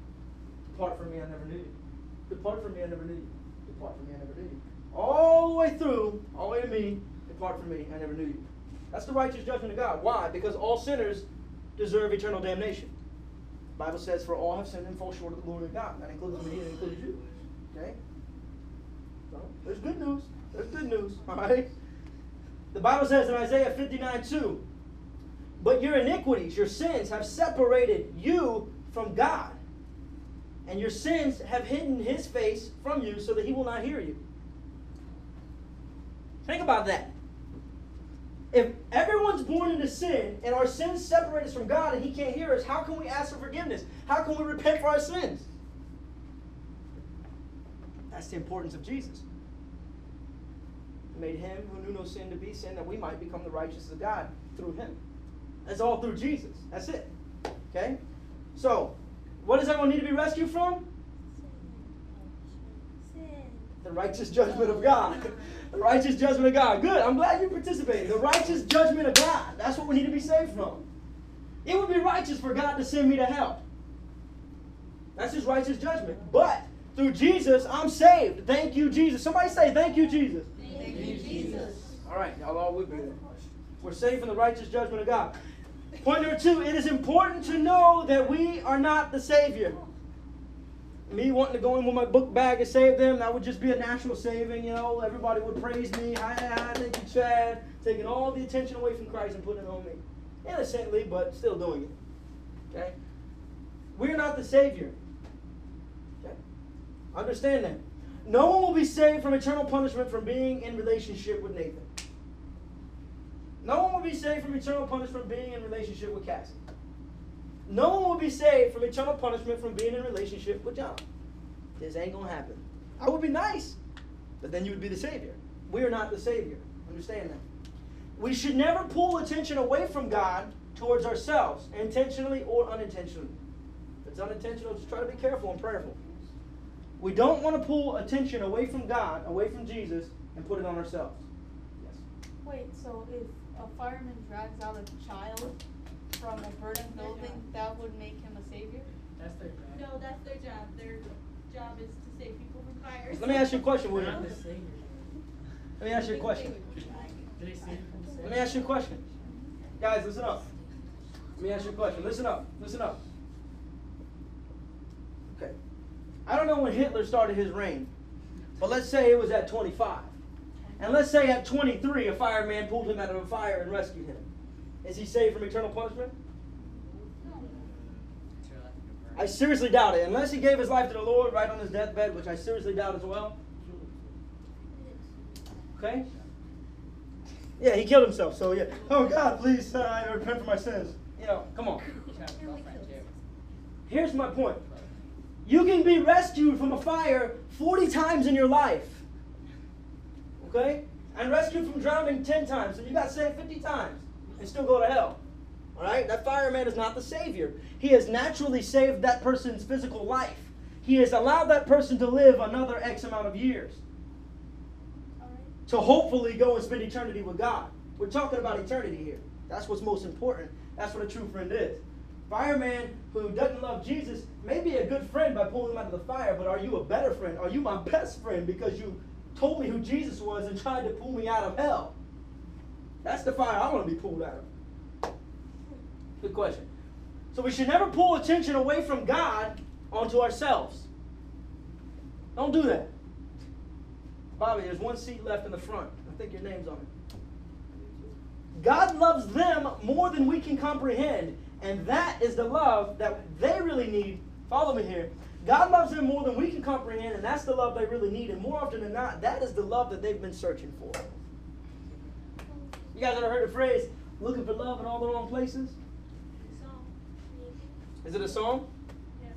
Depart 0.71 0.99
from 0.99 1.11
me, 1.11 1.17
I 1.17 1.27
never 1.27 1.45
knew 1.45 1.57
you. 1.57 1.75
Depart 2.29 2.61
from 2.61 2.75
me, 2.75 2.83
I 2.83 2.85
never 2.85 3.03
knew 3.03 3.15
you. 3.15 3.27
Depart 3.67 3.97
from 3.97 4.07
me, 4.07 4.13
I 4.13 4.19
never 4.19 4.33
knew 4.35 4.44
you. 4.44 4.61
All 4.95 5.49
the 5.49 5.55
way 5.55 5.77
through, 5.77 6.23
all 6.38 6.49
the 6.49 6.51
way 6.51 6.61
to 6.61 6.67
me, 6.67 6.99
depart 7.27 7.59
from 7.59 7.69
me, 7.69 7.85
I 7.93 7.99
never 7.99 8.13
knew 8.13 8.25
you. 8.25 8.43
That's 8.91 9.05
the 9.05 9.13
righteous 9.13 9.45
judgment 9.45 9.71
of 9.71 9.77
God. 9.77 10.03
Why? 10.03 10.29
Because 10.29 10.55
all 10.55 10.77
sinners 10.77 11.23
deserve 11.77 12.13
eternal 12.13 12.41
damnation. 12.41 12.89
The 13.77 13.85
Bible 13.85 13.99
says, 13.99 14.25
For 14.25 14.35
all 14.35 14.57
have 14.57 14.67
sinned 14.67 14.85
and 14.85 14.97
fall 14.97 15.13
short 15.13 15.33
of 15.33 15.39
the 15.39 15.45
glory 15.45 15.65
of 15.65 15.73
God. 15.73 16.01
That 16.01 16.09
includes 16.09 16.45
me 16.45 16.59
and 16.59 16.71
includes 16.71 17.01
you. 17.01 17.21
Okay? 17.75 17.93
So, 19.31 19.41
there's 19.65 19.79
good 19.79 19.99
news. 19.99 20.23
There's 20.53 20.67
good 20.67 20.89
news. 20.89 21.13
All 21.29 21.35
right? 21.35 21.69
The 22.73 22.79
Bible 22.79 23.07
says 23.07 23.29
in 23.29 23.35
Isaiah 23.35 23.71
59 23.71 24.23
2, 24.23 24.67
But 25.63 25.81
your 25.81 25.95
iniquities, 25.95 26.57
your 26.57 26.67
sins, 26.67 27.09
have 27.09 27.25
separated 27.25 28.13
you 28.17 28.73
from 28.91 29.13
God. 29.13 29.51
And 30.67 30.79
your 30.79 30.89
sins 30.89 31.41
have 31.41 31.65
hidden 31.65 32.03
his 32.03 32.27
face 32.27 32.71
from 32.83 33.03
you 33.03 33.19
so 33.19 33.33
that 33.33 33.45
he 33.45 33.53
will 33.53 33.63
not 33.63 33.83
hear 33.83 33.99
you. 33.99 34.17
Think 36.51 36.63
about 36.63 36.86
that. 36.88 37.12
If 38.51 38.74
everyone's 38.92 39.42
born 39.42 39.71
into 39.71 39.88
sin 39.88 40.38
and 40.44 40.53
our 40.53 40.68
sins 40.68 41.03
separate 41.03 41.45
us 41.45 41.53
from 41.53 41.65
God 41.65 41.94
and 41.94 42.03
He 42.03 42.12
can't 42.12 42.36
hear 42.36 42.53
us, 42.53 42.65
how 42.65 42.81
can 42.81 43.00
we 43.00 43.07
ask 43.07 43.31
for 43.31 43.39
forgiveness? 43.39 43.86
How 44.06 44.24
can 44.24 44.36
we 44.36 44.44
repent 44.44 44.81
for 44.81 44.89
our 44.89 45.00
sins? 45.00 45.45
That's 48.12 48.27
the 48.27 48.36
importance 48.36 48.74
of 48.74 48.83
Jesus. 48.83 49.21
He 51.13 51.21
made 51.21 51.39
Him 51.39 51.57
who 51.71 51.83
knew 51.83 51.98
no 51.98 52.03
sin 52.03 52.30
to 52.30 52.36
be 52.36 52.54
sin 52.54 52.75
that 52.75 52.86
we 52.86 52.97
might 52.97 53.21
become 53.21 53.45
the 53.45 53.50
righteousness 53.50 53.94
of 53.94 54.01
God 54.01 54.27
through 54.57 54.74
Him. 54.74 54.97
That's 55.65 55.80
all 55.80 56.01
through 56.01 56.18
Jesus. 56.18 56.57
That's 56.69 56.89
it. 56.89 57.09
Okay? 57.74 57.97
So, 58.56 58.97
what 59.45 59.62
does 59.62 59.69
everyone 59.69 59.88
need 59.88 60.01
to 60.01 60.06
be 60.06 60.12
rescued 60.12 60.50
from? 60.50 60.86
The 63.83 63.92
righteous 63.92 64.30
judgment 64.30 64.69
of 64.69 64.81
God. 64.81 65.31
The 65.72 65.78
righteous 65.78 66.16
judgment 66.16 66.48
of 66.48 66.54
God. 66.54 66.81
Good. 66.81 67.01
I'm 67.01 67.16
glad 67.16 67.42
you 67.42 67.50
participated. 67.50 68.10
The 68.10 68.18
righteous 68.18 68.63
judgment 68.63 69.07
of 69.07 69.13
God. 69.16 69.57
That's 69.57 69.78
what 69.78 69.88
we 69.88 69.95
need 69.95 70.06
to 70.06 70.12
be 70.12 70.19
saved 70.19 70.54
from. 70.54 70.86
It 71.66 71.78
would 71.78 71.89
be 71.89 72.00
righteous 72.00 72.39
for 72.39 72.54
God 72.54 72.78
to 72.78 72.86
send 72.86 73.10
me 73.10 73.16
to 73.18 73.25
hell. 73.25 73.62
That's 75.16 75.33
his 75.33 75.45
righteous 75.45 75.78
judgment. 75.78 76.19
But 76.31 76.63
through 76.95 77.13
Jesus, 77.13 77.66
I'm 77.69 77.89
saved. 77.89 78.45
Thank 78.48 78.75
you, 78.75 78.89
Jesus. 78.89 79.22
Somebody 79.24 79.50
say, 79.50 79.74
Thank 79.74 79.98
you, 79.98 80.10
Jesus. 80.10 80.44
Thank 80.60 80.98
you, 80.98 81.18
Jesus. 81.18 81.75
All 82.10 82.18
right, 82.18 82.38
y'all 82.39 82.57
all 82.57 82.74
with 82.74 82.89
me. 82.89 83.00
We're 83.81 83.94
saved 83.94 84.19
from 84.19 84.30
the 84.30 84.36
righteous 84.36 84.68
judgment 84.68 85.01
of 85.01 85.07
God. 85.07 85.36
Point 86.04 86.24
number 86.24 86.38
two 86.38 86.62
it 86.62 86.75
is 86.75 86.88
important 86.88 87.45
to 87.45 87.57
know 87.57 88.06
that 88.07 88.28
we 88.30 88.62
are 88.62 88.80
not 88.80 89.12
the 89.12 89.19
Savior 89.19 89.75
me 91.13 91.31
wanting 91.31 91.53
to 91.53 91.59
go 91.59 91.77
in 91.77 91.85
with 91.85 91.95
my 91.95 92.05
book 92.05 92.33
bag 92.33 92.59
and 92.59 92.67
save 92.67 92.97
them, 92.97 93.19
that 93.19 93.33
would 93.33 93.43
just 93.43 93.59
be 93.59 93.71
a 93.71 93.75
natural 93.75 94.15
saving, 94.15 94.63
you 94.63 94.73
know. 94.73 95.01
Everybody 95.01 95.41
would 95.41 95.61
praise 95.61 95.91
me. 95.97 96.13
Hi, 96.13 96.33
hi, 96.33 96.73
thank 96.73 96.97
you, 96.97 97.03
Chad. 97.13 97.63
Taking 97.83 98.05
all 98.05 98.31
the 98.31 98.43
attention 98.43 98.77
away 98.77 98.95
from 98.95 99.07
Christ 99.07 99.35
and 99.35 99.43
putting 99.43 99.63
it 99.63 99.69
on 99.69 99.83
me. 99.85 99.91
Innocently, 100.47 101.05
but 101.09 101.35
still 101.35 101.57
doing 101.57 101.83
it. 101.83 102.77
Okay? 102.77 102.93
We're 103.97 104.17
not 104.17 104.37
the 104.37 104.43
Savior. 104.43 104.91
Okay? 106.23 106.33
Understand 107.15 107.65
that. 107.65 107.79
No 108.25 108.49
one 108.49 108.61
will 108.61 108.73
be 108.73 108.85
saved 108.85 109.23
from 109.23 109.33
eternal 109.33 109.65
punishment 109.65 110.09
from 110.09 110.23
being 110.25 110.61
in 110.61 110.77
relationship 110.77 111.41
with 111.41 111.55
Nathan. 111.55 111.81
No 113.63 113.83
one 113.83 113.93
will 113.93 114.09
be 114.09 114.15
saved 114.15 114.45
from 114.45 114.55
eternal 114.55 114.87
punishment 114.87 115.27
from 115.27 115.29
being 115.29 115.53
in 115.53 115.63
relationship 115.63 116.13
with 116.13 116.25
Cassie. 116.25 116.53
No 117.71 117.88
one 117.89 118.09
will 118.09 118.18
be 118.18 118.29
saved 118.29 118.73
from 118.73 118.83
eternal 118.83 119.13
punishment 119.13 119.62
from 119.62 119.73
being 119.75 119.95
in 119.95 120.03
relationship 120.03 120.62
with 120.65 120.75
John. 120.75 120.97
This 121.79 121.95
ain't 121.95 122.12
gonna 122.12 122.29
happen. 122.29 122.57
I 123.00 123.09
would 123.09 123.21
be 123.21 123.29
nice, 123.29 123.77
but 124.41 124.51
then 124.51 124.65
you 124.65 124.71
would 124.71 124.81
be 124.81 124.89
the 124.89 124.97
Savior. 124.97 125.33
We 125.71 125.81
are 125.83 125.89
not 125.89 126.12
the 126.12 126.19
Savior. 126.19 126.57
Understand 126.89 127.29
that. 127.29 127.39
We 128.19 128.33
should 128.33 128.57
never 128.57 128.83
pull 128.83 129.19
attention 129.19 129.57
away 129.57 129.88
from 129.88 130.09
God 130.09 130.51
towards 130.75 131.06
ourselves, 131.06 131.69
intentionally 131.79 132.44
or 132.44 132.69
unintentionally. 132.69 133.29
If 134.01 134.12
it's 134.12 134.19
unintentional, 134.19 134.73
just 134.73 134.89
try 134.89 135.00
to 135.00 135.06
be 135.06 135.15
careful 135.15 135.51
and 135.51 135.62
prayerful. 135.62 135.95
We 137.00 137.13
don't 137.13 137.41
want 137.41 137.56
to 137.56 137.65
pull 137.65 137.95
attention 137.95 138.41
away 138.41 138.65
from 138.65 138.85
God, 138.85 139.23
away 139.27 139.47
from 139.47 139.65
Jesus, 139.65 140.07
and 140.35 140.45
put 140.45 140.59
it 140.59 140.65
on 140.65 140.75
ourselves. 140.75 141.23
Yes. 141.85 141.95
Wait, 142.44 142.66
so 142.83 143.07
if 143.13 143.23
a 143.57 143.68
fireman 143.78 144.18
drags 144.28 144.61
out 144.61 144.78
a 144.78 145.07
child 145.07 145.63
from 146.21 146.37
a 146.37 146.49
burning 146.61 146.94
building, 146.95 147.31
that 147.51 147.75
would 147.80 147.97
make 147.97 148.21
him 148.21 148.37
a 148.37 148.49
savior? 148.54 148.81
That's 149.19 149.37
their 149.40 149.49
job. 149.49 149.80
No, 149.80 149.99
that's 149.99 150.23
their 150.23 150.35
job. 150.35 150.68
Their 150.78 150.99
job 151.51 151.80
is 151.81 151.90
to 151.90 152.09
save 152.19 152.37
people 152.37 152.61
from 152.63 152.81
fires. 152.83 153.19
Let 153.19 153.30
me 153.30 153.35
ask 153.35 153.51
you 153.51 153.57
a 153.57 153.61
question, 153.61 153.92
They're 153.92 154.04
William. 154.04 154.23
the 154.23 154.30
savior. 154.30 154.56
Let 155.80 155.90
me 155.90 155.94
ask 155.94 156.09
you 156.09 156.16
a 156.16 156.19
question. 156.19 156.56
Do 157.40 157.45
they 157.45 157.54
save 157.54 157.92
themselves? 157.92 158.19
Let 158.21 158.31
me 158.31 158.37
ask 158.37 158.54
you 158.54 158.61
a 158.61 158.63
question. 158.63 159.04
Guys, 159.81 160.06
listen 160.06 160.23
up. 160.23 160.44
Let 161.37 161.44
me 161.44 161.51
ask 161.51 161.66
you 161.66 161.71
a 161.71 161.73
question. 161.73 162.04
Listen 162.04 162.25
up. 162.28 162.45
Listen 162.59 162.81
up. 162.81 162.99
Okay. 165.37 165.51
I 166.28 166.35
don't 166.35 166.45
know 166.45 166.59
when 166.59 166.71
Hitler 166.71 167.04
started 167.04 167.35
his 167.35 167.49
reign, 167.49 167.87
but 168.59 168.69
let's 168.69 168.87
say 168.87 169.09
it 169.09 169.18
was 169.18 169.31
at 169.31 169.47
25. 169.47 169.99
And 170.80 170.94
let's 170.94 171.09
say 171.09 171.30
at 171.31 171.45
23, 171.45 172.07
a 172.07 172.16
fireman 172.16 172.68
pulled 172.68 172.90
him 172.90 172.99
out 172.99 173.09
of 173.09 173.16
a 173.16 173.25
fire 173.25 173.61
and 173.61 173.71
rescued 173.71 174.06
him. 174.06 174.31
Is 174.85 174.97
he 174.97 175.06
saved 175.06 175.35
from 175.35 175.44
eternal 175.44 175.69
punishment? 175.69 176.11
I 179.18 179.26
seriously 179.26 179.69
doubt 179.69 179.95
it. 179.95 180.07
Unless 180.07 180.31
he 180.31 180.40
gave 180.40 180.57
his 180.57 180.69
life 180.69 180.88
to 180.88 180.94
the 180.94 181.02
Lord 181.02 181.33
right 181.33 181.50
on 181.50 181.59
his 181.59 181.69
deathbed, 181.69 182.16
which 182.16 182.28
I 182.28 182.35
seriously 182.35 182.73
doubt 182.73 182.95
as 182.95 183.04
well. 183.04 183.38
Okay? 185.78 186.06
Yeah, 187.59 187.76
he 187.76 187.85
killed 187.85 188.04
himself. 188.04 188.35
So 188.38 188.54
yeah. 188.54 188.66
Oh 188.90 189.07
God, 189.07 189.40
please, 189.40 189.76
uh, 189.76 189.81
I 189.81 190.11
repent 190.11 190.40
for 190.40 190.45
my 190.45 190.56
sins. 190.56 190.95
You 191.19 191.28
know, 191.28 191.44
come 191.56 191.68
on. 191.68 191.81
Here's 193.88 194.14
my 194.14 194.28
point. 194.28 194.57
You 195.45 195.66
can 195.66 195.83
be 195.83 196.00
rescued 196.00 196.57
from 196.57 196.71
a 196.71 196.81
fire 196.81 197.35
40 197.57 197.90
times 197.90 198.26
in 198.26 198.33
your 198.33 198.47
life. 198.47 198.88
Okay? 200.47 200.85
And 201.18 201.30
rescued 201.30 201.69
from 201.69 201.81
drowning 201.81 202.23
10 202.23 202.47
times. 202.47 202.78
So 202.78 202.83
you 202.83 202.94
got 202.94 203.11
saved 203.11 203.35
50 203.35 203.59
times 203.59 204.02
and 204.42 204.50
still 204.50 204.64
go 204.64 204.80
to 204.80 204.88
hell. 204.88 205.19
All 205.78 205.83
right? 205.83 206.07
That 206.07 206.26
fireman 206.26 206.68
is 206.68 206.76
not 206.76 206.95
the 206.95 207.02
savior. 207.02 207.54
He 207.80 207.90
has 207.90 208.10
naturally 208.10 208.62
saved 208.62 209.02
that 209.04 209.24
person's 209.24 209.64
physical 209.64 210.04
life. 210.06 210.38
He 210.81 210.95
has 210.95 211.14
allowed 211.14 211.45
that 211.45 211.68
person 211.68 211.98
to 212.00 212.07
live 212.07 212.40
another 212.40 212.81
X 212.83 213.04
amount 213.04 213.28
of 213.28 213.36
years 213.36 213.74
to 215.68 215.78
hopefully 215.78 216.33
go 216.33 216.56
and 216.56 216.64
spend 216.66 216.81
eternity 216.81 217.21
with 217.21 217.38
God. 217.38 217.69
We're 217.98 218.07
talking 218.07 218.40
about 218.40 218.60
eternity 218.60 218.98
here. 218.98 219.19
That's 219.48 219.69
what's 219.69 219.81
most 219.81 220.06
important. 220.06 220.52
That's 220.76 220.94
what 220.94 221.06
a 221.06 221.07
true 221.07 221.30
friend 221.31 221.52
is. 221.52 221.78
Fireman 222.30 222.98
who 223.14 223.30
doesn't 223.30 223.62
love 223.62 223.86
Jesus 223.86 224.26
may 224.44 224.60
be 224.60 224.78
a 224.78 224.86
good 224.86 225.10
friend 225.12 225.36
by 225.36 225.45
pulling 225.45 225.74
him 225.74 225.78
out 225.78 225.86
of 225.86 225.92
the 225.92 226.00
fire, 226.00 226.36
but 226.36 226.48
are 226.48 226.60
you 226.60 226.78
a 226.78 226.83
better 226.83 227.14
friend? 227.14 227.38
Are 227.38 227.50
you 227.50 227.62
my 227.62 227.78
best 227.83 228.21
friend 228.21 228.48
because 228.48 228.80
you 228.80 229.00
told 229.36 229.62
me 229.62 229.68
who 229.68 229.80
Jesus 229.80 230.19
was 230.19 230.45
and 230.48 230.60
tried 230.60 230.83
to 230.83 230.90
pull 230.92 231.12
me 231.12 231.28
out 231.28 231.44
of 231.44 231.57
hell. 231.57 231.94
That's 233.03 233.23
the 233.23 233.31
fire 233.31 233.59
I 233.59 233.73
want 233.73 233.87
to 233.87 233.93
be 233.93 233.99
pulled 233.99 234.21
out 234.21 234.43
of. 235.03 235.13
Good 236.21 236.33
question. 236.33 236.67
So 237.33 237.41
we 237.41 237.51
should 237.51 237.67
never 237.67 237.87
pull 237.87 238.15
attention 238.15 238.55
away 238.55 238.83
from 238.83 239.05
God 239.05 239.61
onto 239.91 240.19
ourselves. 240.19 240.87
Don't 242.35 242.51
do 242.51 242.61
that. 242.63 242.89
Bobby, 244.37 244.63
there's 244.63 244.79
one 244.79 244.97
seat 244.97 245.23
left 245.23 245.45
in 245.45 245.51
the 245.51 245.57
front. 245.57 245.89
I 246.11 246.17
think 246.17 246.33
your 246.33 246.41
name's 246.41 246.67
on 246.67 246.77
it. 246.77 246.87
God 248.63 248.97
loves 248.97 249.27
them 249.27 249.67
more 249.81 250.09
than 250.09 250.27
we 250.27 250.39
can 250.39 250.57
comprehend, 250.57 251.37
and 251.61 251.85
that 251.85 252.21
is 252.21 252.35
the 252.35 252.43
love 252.43 252.97
that 252.99 253.19
they 253.39 253.59
really 253.61 253.87
need. 253.87 254.19
Follow 254.49 254.75
me 254.75 254.83
here. 254.83 255.09
God 255.47 255.71
loves 255.71 255.93
them 255.93 256.05
more 256.05 256.23
than 256.23 256.35
we 256.35 256.51
can 256.51 256.61
comprehend, 256.61 257.15
and 257.15 257.23
that's 257.23 257.43
the 257.43 257.55
love 257.55 257.75
they 257.75 257.85
really 257.85 258.11
need. 258.11 258.29
And 258.29 258.41
more 258.41 258.61
often 258.61 258.81
than 258.81 258.93
not, 258.93 259.21
that 259.21 259.41
is 259.41 259.53
the 259.53 259.61
love 259.61 259.89
that 259.89 260.01
they've 260.01 260.21
been 260.21 260.33
searching 260.33 260.71
for. 260.77 260.91
You 263.01 263.07
guys 263.07 263.17
ever 263.17 263.31
heard 263.31 263.49
the 263.49 263.51
phrase, 263.51 263.89
looking 264.19 264.45
for 264.45 264.53
love 264.53 264.79
in 264.79 264.85
all 264.85 264.99
the 264.99 265.07
wrong 265.07 265.27
places? 265.27 265.71
Is 268.05 268.13
it 268.13 268.21
a 268.21 268.27
song? 268.27 268.67
yes. 269.23 269.33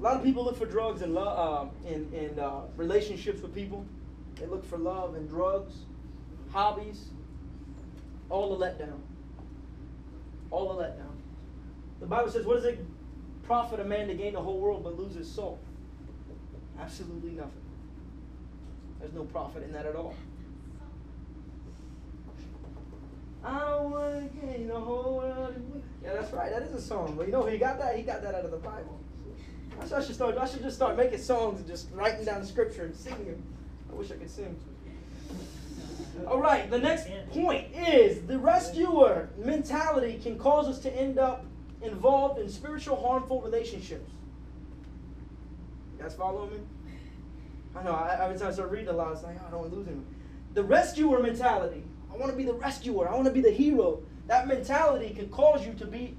A 0.00 0.02
lot 0.02 0.16
of 0.16 0.24
people 0.24 0.44
look 0.44 0.58
for 0.58 0.66
drugs 0.66 1.02
and 1.02 1.14
love 1.14 1.70
uh, 1.70 1.88
in 1.88 2.12
in 2.12 2.36
uh, 2.40 2.62
relationships 2.76 3.42
with 3.42 3.54
people. 3.54 3.86
They 4.34 4.46
look 4.46 4.64
for 4.64 4.76
love 4.76 5.14
and 5.14 5.28
drugs, 5.28 5.84
hobbies, 6.50 7.10
all 8.28 8.52
a 8.54 8.56
letdown. 8.58 8.98
All 10.50 10.72
a 10.72 10.82
letdown. 10.82 11.14
The 12.00 12.06
Bible 12.06 12.32
says, 12.32 12.44
"What 12.44 12.54
does 12.54 12.64
it 12.64 12.84
profit 13.44 13.78
a 13.78 13.84
man 13.84 14.08
to 14.08 14.14
gain 14.14 14.32
the 14.32 14.42
whole 14.42 14.58
world 14.58 14.82
but 14.82 14.98
lose 14.98 15.14
his 15.14 15.30
soul?" 15.30 15.60
Absolutely 16.76 17.30
nothing. 17.30 17.65
There's 19.06 19.14
no 19.14 19.24
profit 19.26 19.62
in 19.62 19.70
that 19.70 19.86
at 19.86 19.94
all. 19.94 20.16
I 23.44 23.60
don't 23.60 23.90
want 23.92 24.32
to 24.32 24.46
gain 24.46 24.66
the 24.66 24.80
whole 24.80 25.18
world. 25.18 25.82
Yeah, 26.02 26.14
that's 26.14 26.32
right. 26.32 26.50
That 26.50 26.62
is 26.62 26.72
a 26.72 26.80
song. 26.80 27.14
But 27.16 27.26
you 27.26 27.32
know, 27.32 27.46
he 27.46 27.56
got 27.56 27.78
that. 27.78 27.96
He 27.96 28.02
got 28.02 28.20
that 28.22 28.34
out 28.34 28.44
of 28.44 28.50
the 28.50 28.56
Bible. 28.56 28.98
I 29.80 29.84
should, 29.84 29.92
I 29.92 30.04
should 30.04 30.14
start. 30.16 30.36
I 30.36 30.44
should 30.44 30.62
just 30.62 30.74
start 30.74 30.96
making 30.96 31.20
songs 31.20 31.60
and 31.60 31.68
just 31.68 31.86
writing 31.92 32.24
down 32.24 32.44
scripture 32.44 32.86
and 32.86 32.96
singing 32.96 33.26
them. 33.26 33.42
I 33.92 33.94
wish 33.94 34.10
I 34.10 34.16
could 34.16 34.28
sing. 34.28 34.58
All 36.26 36.40
right. 36.40 36.68
The 36.68 36.80
next 36.80 37.06
point 37.30 37.76
is 37.76 38.22
the 38.22 38.40
rescuer 38.40 39.28
mentality 39.38 40.18
can 40.20 40.36
cause 40.36 40.66
us 40.66 40.80
to 40.80 40.92
end 40.92 41.20
up 41.20 41.44
involved 41.80 42.40
in 42.40 42.48
spiritual 42.48 43.00
harmful 43.00 43.40
relationships. 43.40 44.10
You 45.96 46.02
guys 46.02 46.16
following 46.16 46.50
me? 46.50 46.58
I 47.76 47.82
know. 47.82 47.92
I, 47.92 48.24
every 48.24 48.38
time 48.38 48.48
I 48.48 48.52
start 48.52 48.70
reading 48.70 48.88
a 48.88 48.92
lot, 48.92 49.12
it's 49.12 49.22
like, 49.22 49.36
oh, 49.42 49.46
I 49.46 49.50
don't 49.50 49.60
want 49.60 49.72
to 49.72 49.76
lose 49.78 49.86
him. 49.86 50.04
The 50.54 50.62
rescuer 50.62 51.20
mentality. 51.20 51.84
I 52.12 52.16
want 52.16 52.30
to 52.30 52.36
be 52.36 52.44
the 52.44 52.54
rescuer. 52.54 53.08
I 53.08 53.14
want 53.14 53.26
to 53.26 53.32
be 53.32 53.42
the 53.42 53.50
hero. 53.50 54.02
That 54.26 54.48
mentality 54.48 55.12
can 55.14 55.28
cause 55.28 55.66
you 55.66 55.74
to 55.74 55.86
be 55.86 56.16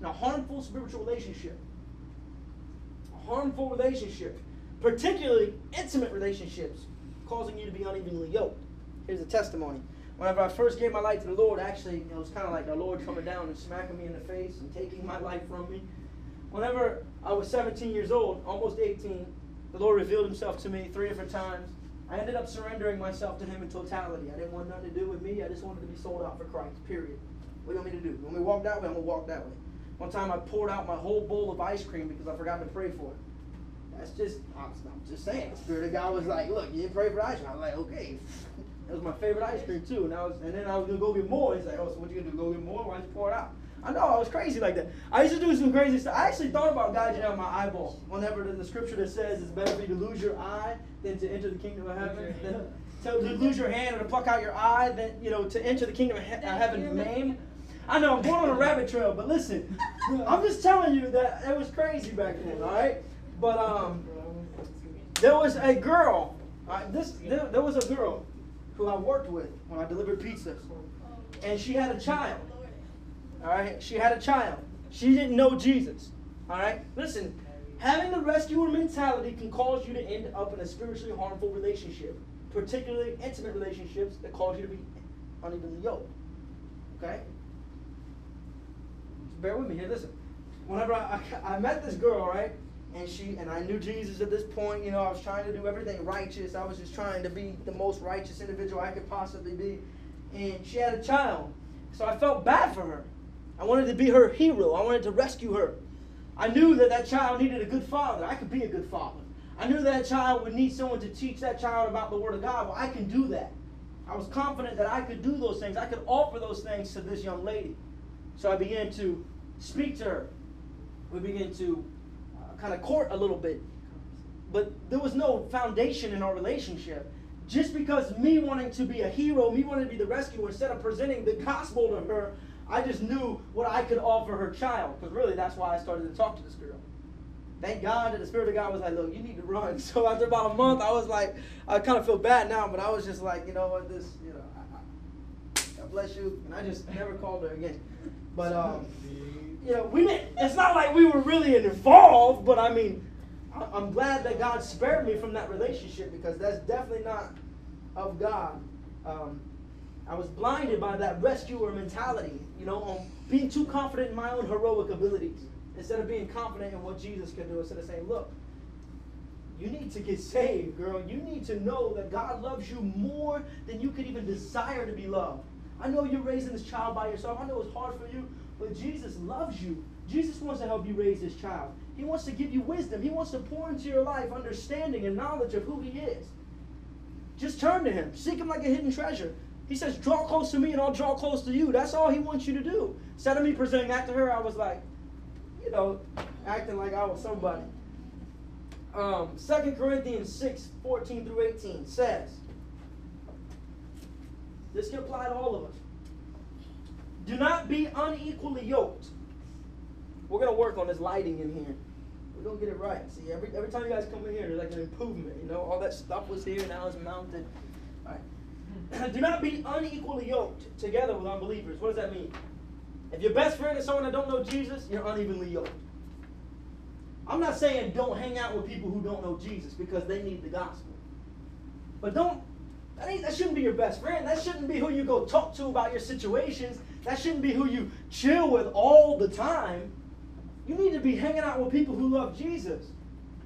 in 0.00 0.06
a 0.06 0.12
harmful 0.12 0.62
spiritual 0.62 1.04
relationship. 1.04 1.58
A 3.12 3.26
harmful 3.26 3.70
relationship, 3.70 4.40
particularly 4.80 5.54
intimate 5.76 6.12
relationships, 6.12 6.82
causing 7.26 7.58
you 7.58 7.66
to 7.66 7.72
be 7.72 7.82
unevenly 7.82 8.28
yoked. 8.28 8.60
Here's 9.06 9.20
a 9.20 9.26
testimony. 9.26 9.80
Whenever 10.16 10.42
I 10.42 10.48
first 10.48 10.78
gave 10.78 10.92
my 10.92 11.00
life 11.00 11.22
to 11.22 11.26
the 11.26 11.34
Lord, 11.34 11.58
actually, 11.58 11.96
it 11.96 12.14
was 12.14 12.28
kind 12.28 12.46
of 12.46 12.52
like 12.52 12.66
the 12.66 12.74
Lord 12.74 13.04
coming 13.04 13.24
down 13.24 13.48
and 13.48 13.58
smacking 13.58 13.98
me 13.98 14.04
in 14.04 14.12
the 14.12 14.20
face 14.20 14.60
and 14.60 14.72
taking 14.72 15.04
my 15.04 15.18
life 15.18 15.42
from 15.48 15.68
me. 15.70 15.82
Whenever 16.50 17.04
I 17.24 17.32
was 17.32 17.50
17 17.50 17.90
years 17.90 18.12
old, 18.12 18.44
almost 18.46 18.78
18, 18.78 19.26
the 19.74 19.80
Lord 19.80 19.96
revealed 19.96 20.26
himself 20.26 20.58
to 20.62 20.68
me 20.68 20.88
three 20.92 21.08
different 21.08 21.32
times. 21.32 21.68
I 22.08 22.18
ended 22.18 22.36
up 22.36 22.48
surrendering 22.48 22.96
myself 22.96 23.40
to 23.40 23.44
him 23.44 23.60
in 23.60 23.68
totality. 23.68 24.30
I 24.32 24.38
didn't 24.38 24.52
want 24.52 24.68
nothing 24.68 24.94
to 24.94 25.00
do 25.00 25.08
with 25.08 25.20
me. 25.20 25.42
I 25.42 25.48
just 25.48 25.64
wanted 25.64 25.80
to 25.80 25.86
be 25.88 25.96
sold 25.96 26.22
out 26.22 26.38
for 26.38 26.44
Christ, 26.44 26.86
period. 26.86 27.18
What 27.64 27.72
do 27.72 27.78
you 27.78 27.82
want 27.82 27.92
me 27.92 28.00
to 28.00 28.08
do? 28.08 28.24
When 28.24 28.34
we 28.34 28.40
walk 28.40 28.62
that 28.62 28.80
way? 28.80 28.86
I'm 28.86 28.94
going 28.94 29.04
to 29.04 29.08
walk 29.08 29.26
that 29.26 29.44
way. 29.44 29.52
One 29.98 30.10
time 30.10 30.30
I 30.30 30.36
poured 30.36 30.70
out 30.70 30.86
my 30.86 30.94
whole 30.94 31.26
bowl 31.26 31.50
of 31.50 31.60
ice 31.60 31.82
cream 31.82 32.06
because 32.06 32.28
I 32.28 32.36
forgot 32.36 32.60
to 32.60 32.66
pray 32.66 32.92
for 32.92 33.10
it. 33.10 33.98
That's 33.98 34.12
just, 34.12 34.38
I'm 34.56 34.70
just 35.10 35.24
saying. 35.24 35.50
The 35.50 35.56
Spirit 35.56 35.84
of 35.86 35.92
God 35.92 36.14
was 36.14 36.26
like, 36.26 36.50
look, 36.50 36.72
you 36.72 36.82
didn't 36.82 36.94
pray 36.94 37.10
for 37.10 37.24
ice 37.24 37.38
cream. 37.38 37.48
I 37.48 37.52
was 37.52 37.60
like, 37.60 37.76
okay. 37.78 38.18
That 38.86 38.96
was 38.96 39.02
my 39.02 39.12
favorite 39.12 39.42
ice 39.42 39.64
cream 39.64 39.82
too. 39.88 40.04
And 40.04 40.12
I 40.12 40.26
was, 40.26 40.36
and 40.42 40.52
then 40.52 40.66
I 40.66 40.76
was 40.76 40.86
gonna 40.86 40.98
go 40.98 41.14
get 41.14 41.30
more. 41.30 41.56
He's 41.56 41.64
like, 41.64 41.78
oh, 41.78 41.88
so 41.88 41.98
what 42.00 42.10
you 42.10 42.20
gonna 42.20 42.30
do? 42.30 42.36
Go 42.36 42.52
get 42.52 42.62
more? 42.62 42.84
Why 42.84 42.98
you 42.98 43.04
pour 43.14 43.30
it 43.30 43.34
out? 43.34 43.54
I 43.84 43.92
know 43.92 44.00
I 44.00 44.18
was 44.18 44.28
crazy 44.28 44.60
like 44.60 44.74
that. 44.76 44.88
I 45.12 45.22
used 45.22 45.34
to 45.34 45.40
do 45.40 45.54
some 45.54 45.70
crazy 45.70 45.98
stuff. 45.98 46.16
I 46.16 46.28
actually 46.28 46.48
thought 46.48 46.72
about 46.72 46.94
gouging 46.94 47.22
out 47.22 47.36
my 47.36 47.44
eyeball. 47.44 48.00
Whenever 48.08 48.42
the, 48.42 48.52
the 48.52 48.64
scripture 48.64 48.96
that 48.96 49.10
says 49.10 49.42
it's 49.42 49.50
better 49.50 49.74
for 49.74 49.82
you 49.82 49.88
to 49.88 49.94
lose 49.94 50.22
your 50.22 50.38
eye 50.38 50.76
than 51.02 51.18
to 51.18 51.30
enter 51.30 51.50
the 51.50 51.58
kingdom 51.58 51.90
of 51.90 51.98
heaven. 51.98 52.34
Than, 52.42 52.72
to, 53.02 53.20
to 53.28 53.34
lose 53.34 53.58
your 53.58 53.68
hand 53.68 53.96
or 53.96 53.98
to 53.98 54.04
pluck 54.06 54.26
out 54.26 54.40
your 54.40 54.54
eye 54.54 54.90
than 54.90 55.22
you 55.22 55.30
know 55.30 55.44
to 55.44 55.64
enter 55.64 55.84
the 55.84 55.92
kingdom 55.92 56.16
of 56.16 56.22
he- 56.22 56.30
heaven 56.30 56.96
maimed. 56.96 57.38
I 57.86 57.98
know 57.98 58.16
I'm 58.16 58.22
going 58.22 58.34
on 58.34 58.48
a 58.48 58.54
rabbit 58.54 58.88
trail, 58.88 59.12
but 59.12 59.28
listen, 59.28 59.78
I'm 60.26 60.42
just 60.42 60.62
telling 60.62 60.94
you 60.94 61.10
that 61.10 61.44
it 61.46 61.56
was 61.56 61.70
crazy 61.70 62.12
back 62.12 62.36
then. 62.42 62.62
All 62.62 62.70
right, 62.70 63.02
but 63.38 63.58
um, 63.58 64.02
there 65.20 65.36
was 65.36 65.56
a 65.56 65.74
girl. 65.74 66.36
This 66.88 67.10
there, 67.22 67.46
there 67.52 67.60
was 67.60 67.76
a 67.76 67.94
girl 67.94 68.24
who 68.78 68.88
I 68.88 68.96
worked 68.96 69.30
with 69.30 69.50
when 69.68 69.80
I 69.80 69.84
delivered 69.86 70.20
pizzas, 70.20 70.62
and 71.42 71.60
she 71.60 71.74
had 71.74 71.94
a 71.94 72.00
child. 72.00 72.40
All 73.44 73.50
right, 73.50 73.82
she 73.82 73.96
had 73.96 74.16
a 74.16 74.20
child. 74.20 74.58
She 74.90 75.10
didn't 75.10 75.36
know 75.36 75.58
Jesus. 75.58 76.10
All 76.48 76.56
right, 76.56 76.80
listen. 76.96 77.38
Having 77.78 78.12
the 78.12 78.20
rescuer 78.20 78.68
mentality 78.68 79.32
can 79.32 79.50
cause 79.50 79.86
you 79.86 79.92
to 79.92 80.00
end 80.00 80.34
up 80.34 80.54
in 80.54 80.60
a 80.60 80.66
spiritually 80.66 81.14
harmful 81.14 81.50
relationship, 81.50 82.18
particularly 82.50 83.18
intimate 83.22 83.54
relationships 83.54 84.16
that 84.22 84.32
cause 84.32 84.56
you 84.56 84.62
to 84.62 84.68
be 84.68 84.78
unevenly 85.42 85.82
yoked. 85.82 86.10
Okay? 86.96 87.20
Bear 89.42 89.58
with 89.58 89.68
me 89.68 89.76
here. 89.76 89.88
Listen. 89.88 90.10
Whenever 90.66 90.94
I, 90.94 91.20
I, 91.44 91.56
I 91.56 91.58
met 91.58 91.84
this 91.84 91.94
girl, 91.94 92.26
right, 92.26 92.52
and 92.94 93.06
she 93.06 93.36
and 93.36 93.50
I 93.50 93.60
knew 93.60 93.78
Jesus 93.78 94.22
at 94.22 94.30
this 94.30 94.44
point. 94.54 94.82
You 94.82 94.92
know, 94.92 95.02
I 95.02 95.10
was 95.10 95.20
trying 95.20 95.44
to 95.44 95.52
do 95.52 95.66
everything 95.66 96.02
righteous. 96.06 96.54
I 96.54 96.64
was 96.64 96.78
just 96.78 96.94
trying 96.94 97.22
to 97.22 97.28
be 97.28 97.56
the 97.66 97.72
most 97.72 98.00
righteous 98.00 98.40
individual 98.40 98.80
I 98.80 98.92
could 98.92 99.08
possibly 99.10 99.52
be. 99.52 99.80
And 100.34 100.64
she 100.64 100.78
had 100.78 100.94
a 100.94 101.02
child, 101.02 101.52
so 101.92 102.06
I 102.06 102.16
felt 102.16 102.46
bad 102.46 102.74
for 102.74 102.80
her. 102.82 103.04
I 103.58 103.64
wanted 103.64 103.86
to 103.86 103.94
be 103.94 104.10
her 104.10 104.28
hero. 104.28 104.72
I 104.72 104.82
wanted 104.82 105.02
to 105.04 105.10
rescue 105.10 105.52
her. 105.54 105.74
I 106.36 106.48
knew 106.48 106.74
that 106.76 106.88
that 106.88 107.06
child 107.06 107.40
needed 107.40 107.60
a 107.62 107.66
good 107.66 107.84
father. 107.84 108.24
I 108.24 108.34
could 108.34 108.50
be 108.50 108.62
a 108.62 108.68
good 108.68 108.88
father. 108.90 109.20
I 109.58 109.68
knew 109.68 109.80
that 109.80 110.06
child 110.06 110.42
would 110.42 110.54
need 110.54 110.72
someone 110.72 111.00
to 111.00 111.08
teach 111.08 111.40
that 111.40 111.60
child 111.60 111.88
about 111.88 112.10
the 112.10 112.18
Word 112.18 112.34
of 112.34 112.42
God. 112.42 112.68
Well, 112.68 112.76
I 112.76 112.88
can 112.88 113.08
do 113.08 113.28
that. 113.28 113.52
I 114.08 114.16
was 114.16 114.26
confident 114.28 114.76
that 114.76 114.88
I 114.88 115.00
could 115.02 115.22
do 115.22 115.36
those 115.36 115.60
things. 115.60 115.76
I 115.76 115.86
could 115.86 116.00
offer 116.06 116.38
those 116.38 116.62
things 116.62 116.92
to 116.94 117.00
this 117.00 117.22
young 117.22 117.44
lady. 117.44 117.76
So 118.36 118.50
I 118.50 118.56
began 118.56 118.90
to 118.94 119.24
speak 119.60 119.96
to 119.98 120.04
her. 120.04 120.26
We 121.12 121.20
began 121.20 121.54
to 121.54 121.84
uh, 122.36 122.60
kind 122.60 122.74
of 122.74 122.82
court 122.82 123.08
a 123.12 123.16
little 123.16 123.36
bit. 123.36 123.62
But 124.52 124.72
there 124.90 124.98
was 124.98 125.14
no 125.14 125.46
foundation 125.50 126.12
in 126.12 126.22
our 126.22 126.34
relationship. 126.34 127.12
Just 127.46 127.74
because 127.74 128.16
me 128.18 128.38
wanting 128.38 128.70
to 128.72 128.84
be 128.84 129.02
a 129.02 129.08
hero, 129.08 129.50
me 129.50 129.62
wanting 129.62 129.84
to 129.84 129.90
be 129.90 129.96
the 129.96 130.06
rescuer, 130.06 130.48
instead 130.48 130.70
of 130.70 130.82
presenting 130.82 131.24
the 131.24 131.34
gospel 131.34 131.88
to 131.88 132.12
her, 132.12 132.34
I 132.68 132.80
just 132.82 133.02
knew 133.02 133.40
what 133.52 133.68
I 133.68 133.82
could 133.82 133.98
offer 133.98 134.36
her 134.36 134.50
child. 134.50 134.98
Because 135.00 135.14
really, 135.14 135.34
that's 135.34 135.56
why 135.56 135.76
I 135.76 135.78
started 135.78 136.10
to 136.10 136.16
talk 136.16 136.36
to 136.36 136.42
this 136.42 136.54
girl. 136.54 136.76
Thank 137.60 137.82
God 137.82 138.12
that 138.12 138.20
the 138.20 138.26
Spirit 138.26 138.48
of 138.48 138.54
God 138.54 138.72
was 138.72 138.82
like, 138.82 138.94
look, 138.94 139.14
you 139.14 139.22
need 139.22 139.36
to 139.36 139.42
run. 139.42 139.78
So 139.78 140.08
after 140.10 140.26
about 140.26 140.52
a 140.52 140.54
month, 140.54 140.80
I 140.80 140.90
was 140.92 141.06
like, 141.06 141.34
I 141.68 141.78
kind 141.78 141.98
of 141.98 142.04
feel 142.06 142.18
bad 142.18 142.48
now, 142.48 142.68
but 142.68 142.80
I 142.80 142.90
was 142.90 143.04
just 143.04 143.22
like, 143.22 143.46
you 143.46 143.52
know 143.52 143.68
what, 143.68 143.88
this, 143.88 144.06
you 144.24 144.30
know, 144.30 144.42
I, 144.56 144.76
I, 144.76 145.62
God 145.78 145.90
bless 145.90 146.16
you. 146.16 146.42
And 146.46 146.54
I 146.54 146.62
just 146.62 146.88
never 146.94 147.14
called 147.14 147.42
her 147.42 147.50
again. 147.54 147.80
But, 148.36 148.52
um, 148.52 148.86
you 149.64 149.72
know, 149.72 149.84
we 149.84 150.06
didn't, 150.06 150.32
it's 150.38 150.54
not 150.56 150.74
like 150.74 150.94
we 150.94 151.06
were 151.06 151.20
really 151.20 151.56
involved, 151.56 152.44
but 152.44 152.58
I 152.58 152.70
mean, 152.74 153.06
I- 153.54 153.68
I'm 153.72 153.92
glad 153.92 154.24
that 154.24 154.38
God 154.38 154.62
spared 154.62 155.06
me 155.06 155.16
from 155.16 155.32
that 155.34 155.48
relationship 155.48 156.12
because 156.12 156.36
that's 156.38 156.58
definitely 156.66 157.04
not 157.04 157.34
of 157.96 158.18
God. 158.18 158.60
Um, 159.06 159.40
I 160.06 160.14
was 160.14 160.28
blinded 160.28 160.80
by 160.80 160.96
that 160.98 161.22
rescuer 161.22 161.72
mentality, 161.72 162.38
you 162.58 162.66
know, 162.66 162.82
on 162.82 163.10
being 163.30 163.48
too 163.48 163.64
confident 163.64 164.10
in 164.10 164.16
my 164.16 164.30
own 164.30 164.46
heroic 164.46 164.90
abilities 164.90 165.40
instead 165.76 165.98
of 165.98 166.06
being 166.06 166.28
confident 166.28 166.74
in 166.74 166.82
what 166.82 167.00
Jesus 167.00 167.32
can 167.32 167.48
do. 167.48 167.60
Instead 167.60 167.78
of 167.78 167.86
saying, 167.86 168.06
look, 168.06 168.30
you 169.58 169.68
need 169.68 169.92
to 169.92 170.00
get 170.00 170.20
saved, 170.20 170.76
girl. 170.76 171.02
You 171.06 171.16
need 171.16 171.46
to 171.46 171.64
know 171.64 171.94
that 171.94 172.10
God 172.10 172.42
loves 172.42 172.70
you 172.70 172.80
more 172.96 173.42
than 173.66 173.80
you 173.80 173.90
could 173.90 174.06
even 174.06 174.26
desire 174.26 174.84
to 174.84 174.92
be 174.92 175.06
loved. 175.06 175.42
I 175.80 175.88
know 175.88 176.04
you're 176.04 176.20
raising 176.20 176.52
this 176.52 176.64
child 176.64 176.94
by 176.94 177.08
yourself. 177.08 177.38
I 177.40 177.46
know 177.46 177.60
it's 177.60 177.72
hard 177.72 177.98
for 177.98 178.06
you, 178.08 178.28
but 178.58 178.76
Jesus 178.76 179.16
loves 179.18 179.62
you. 179.62 179.84
Jesus 180.08 180.40
wants 180.40 180.60
to 180.60 180.66
help 180.66 180.86
you 180.86 180.94
raise 180.94 181.20
this 181.20 181.34
child. 181.36 181.72
He 181.96 182.04
wants 182.04 182.24
to 182.24 182.32
give 182.32 182.52
you 182.52 182.60
wisdom. 182.60 183.00
He 183.00 183.10
wants 183.10 183.30
to 183.30 183.38
pour 183.38 183.70
into 183.70 183.88
your 183.88 184.02
life 184.02 184.32
understanding 184.32 185.06
and 185.06 185.16
knowledge 185.16 185.54
of 185.54 185.62
who 185.62 185.80
He 185.80 185.98
is. 186.00 186.26
Just 187.38 187.60
turn 187.60 187.84
to 187.84 187.90
Him. 187.90 188.14
Seek 188.14 188.38
Him 188.38 188.48
like 188.48 188.60
a 188.60 188.68
hidden 188.68 188.92
treasure. 188.92 189.34
He 189.68 189.74
says, 189.74 189.96
Draw 189.96 190.26
close 190.26 190.50
to 190.50 190.58
me 190.58 190.72
and 190.72 190.80
I'll 190.80 190.92
draw 190.92 191.14
close 191.14 191.42
to 191.42 191.52
you. 191.52 191.72
That's 191.72 191.94
all 191.94 192.10
He 192.10 192.18
wants 192.18 192.46
you 192.46 192.54
to 192.54 192.62
do. 192.62 192.96
Instead 193.14 193.36
of 193.36 193.44
me 193.44 193.52
presenting 193.52 193.88
that 193.88 194.06
to 194.08 194.12
her, 194.12 194.32
I 194.32 194.40
was 194.40 194.56
like, 194.56 194.82
you 195.64 195.70
know, 195.70 196.00
acting 196.46 196.76
like 196.76 196.92
I 196.92 197.04
was 197.04 197.22
somebody. 197.22 197.62
Um, 198.94 199.30
2 199.44 199.72
Corinthians 199.72 200.32
6, 200.32 200.68
14 200.82 201.24
through 201.26 201.40
18 201.48 201.86
says, 201.86 202.30
this 204.74 204.90
can 204.90 204.98
apply 204.98 205.26
to 205.26 205.34
all 205.34 205.54
of 205.54 205.64
us. 205.64 205.76
Do 207.26 207.36
not 207.36 207.68
be 207.68 207.86
unequally 207.86 208.64
yoked. 208.66 209.06
We're 210.28 210.40
going 210.40 210.50
to 210.50 210.58
work 210.58 210.78
on 210.78 210.88
this 210.88 211.00
lighting 211.00 211.38
in 211.38 211.54
here. 211.54 211.74
We're 212.36 212.42
going 212.42 212.58
to 212.58 212.66
get 212.66 212.74
it 212.74 212.78
right. 212.78 213.10
See, 213.10 213.32
every, 213.32 213.50
every 213.56 213.68
time 213.68 213.84
you 213.84 213.88
guys 213.88 214.06
come 214.12 214.26
in 214.26 214.32
here, 214.32 214.48
there's 214.48 214.58
like 214.58 214.72
an 214.72 214.80
improvement. 214.80 215.36
You 215.42 215.48
know, 215.48 215.60
all 215.60 215.78
that 215.80 215.94
stuff 215.94 216.28
was 216.28 216.44
here, 216.44 216.66
now 216.66 216.88
it's 216.88 216.98
mounted. 216.98 217.46
Do 219.12 219.20
not 219.20 219.42
be 219.42 219.62
unequally 219.66 220.28
yoked 220.28 220.78
together 220.78 221.16
with 221.16 221.26
unbelievers. 221.26 221.80
What 221.80 221.94
does 221.94 222.04
that 222.04 222.12
mean? 222.12 222.32
If 223.12 223.22
your 223.22 223.32
best 223.32 223.58
friend 223.58 223.78
is 223.78 223.84
someone 223.84 224.04
that 224.04 224.12
don't 224.12 224.28
know 224.28 224.42
Jesus, 224.42 224.86
you're 224.90 225.06
unevenly 225.06 225.50
yoked. 225.50 225.70
I'm 227.26 227.40
not 227.40 227.56
saying 227.56 227.92
don't 227.92 228.18
hang 228.18 228.38
out 228.38 228.54
with 228.54 228.66
people 228.66 228.90
who 228.90 229.00
don't 229.00 229.22
know 229.22 229.38
Jesus 229.42 229.72
because 229.72 230.04
they 230.06 230.22
need 230.22 230.42
the 230.42 230.48
gospel. 230.48 230.92
But 232.00 232.14
don't 232.14 232.42
that, 232.98 233.08
ain't, 233.08 233.22
that 233.22 233.34
shouldn't 233.34 233.54
be 233.54 233.62
your 233.62 233.72
best 233.72 234.00
friend. 234.00 234.26
That 234.26 234.40
shouldn't 234.40 234.68
be 234.68 234.78
who 234.78 234.90
you 234.90 235.04
go 235.04 235.24
talk 235.24 235.54
to 235.56 235.66
about 235.66 235.90
your 235.90 236.00
situations. 236.00 236.78
That 237.04 237.18
shouldn't 237.18 237.42
be 237.42 237.52
who 237.52 237.68
you 237.68 237.90
chill 238.10 238.50
with 238.50 238.66
all 238.68 239.18
the 239.18 239.28
time. 239.28 239.92
You 240.66 240.76
need 240.76 240.92
to 240.92 241.00
be 241.00 241.16
hanging 241.16 241.40
out 241.40 241.60
with 241.60 241.72
people 241.72 241.94
who 241.94 242.08
love 242.08 242.36
Jesus. 242.38 242.86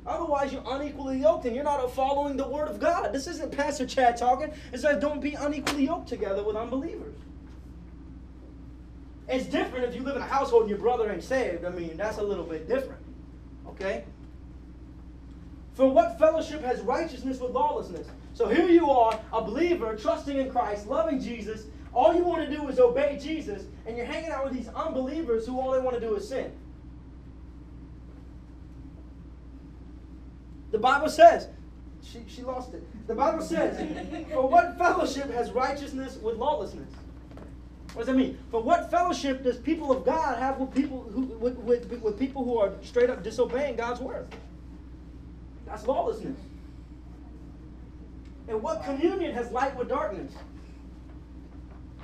Otherwise, 0.06 0.52
you're 0.52 0.64
unequally 0.66 1.18
yoked 1.18 1.44
and 1.44 1.54
you're 1.54 1.64
not 1.64 1.86
following 1.92 2.36
the 2.36 2.48
word 2.48 2.68
of 2.68 2.80
God. 2.80 3.12
This 3.12 3.26
isn't 3.26 3.52
Pastor 3.52 3.86
Chad 3.86 4.16
talking. 4.16 4.52
It 4.72 4.78
says 4.80 5.00
don't 5.00 5.20
be 5.20 5.34
unequally 5.34 5.84
yoked 5.84 6.08
together 6.08 6.42
with 6.42 6.56
unbelievers. 6.56 7.16
It's 9.28 9.44
different 9.46 9.84
if 9.84 9.94
you 9.94 10.02
live 10.02 10.16
in 10.16 10.22
a 10.22 10.26
household 10.26 10.62
and 10.62 10.70
your 10.70 10.78
brother 10.78 11.12
ain't 11.12 11.22
saved. 11.22 11.64
I 11.64 11.70
mean, 11.70 11.96
that's 11.98 12.18
a 12.18 12.22
little 12.22 12.44
bit 12.44 12.66
different. 12.66 13.02
Okay? 13.66 14.04
For 15.74 15.88
what 15.88 16.18
fellowship 16.18 16.62
has 16.64 16.80
righteousness 16.80 17.38
with 17.38 17.52
lawlessness? 17.52 18.08
So 18.32 18.48
here 18.48 18.68
you 18.68 18.90
are, 18.90 19.20
a 19.32 19.42
believer, 19.42 19.94
trusting 19.96 20.36
in 20.36 20.50
Christ, 20.50 20.86
loving 20.86 21.20
Jesus. 21.20 21.66
All 21.92 22.14
you 22.14 22.24
want 22.24 22.48
to 22.48 22.56
do 22.56 22.68
is 22.68 22.78
obey 22.78 23.18
Jesus, 23.20 23.64
and 23.86 23.96
you're 23.96 24.06
hanging 24.06 24.30
out 24.30 24.44
with 24.44 24.54
these 24.54 24.68
unbelievers 24.68 25.46
who 25.46 25.60
all 25.60 25.72
they 25.72 25.80
want 25.80 25.94
to 25.94 26.00
do 26.00 26.14
is 26.14 26.28
sin. 26.28 26.52
The 30.78 30.82
Bible 30.82 31.08
says, 31.08 31.48
she, 32.04 32.20
she 32.28 32.42
lost 32.42 32.72
it. 32.72 32.84
The 33.08 33.14
Bible 33.16 33.42
says, 33.42 33.76
For 34.32 34.48
what 34.48 34.78
fellowship 34.78 35.28
has 35.32 35.50
righteousness 35.50 36.18
with 36.18 36.36
lawlessness? 36.36 36.88
What 37.94 38.02
does 38.02 38.06
that 38.06 38.14
mean? 38.16 38.38
For 38.52 38.62
what 38.62 38.88
fellowship 38.88 39.42
does 39.42 39.56
people 39.56 39.90
of 39.90 40.04
God 40.04 40.38
have 40.38 40.60
with 40.60 40.72
people 40.72 41.02
who 41.12 41.22
with, 41.22 41.56
with, 41.56 42.00
with 42.00 42.16
people 42.16 42.44
who 42.44 42.58
are 42.60 42.74
straight 42.84 43.10
up 43.10 43.24
disobeying 43.24 43.74
God's 43.74 44.00
word? 44.00 44.28
That's 45.66 45.84
lawlessness. 45.84 46.38
And 48.46 48.62
what 48.62 48.84
communion 48.84 49.34
has 49.34 49.50
light 49.50 49.76
with 49.76 49.88
darkness? 49.88 50.32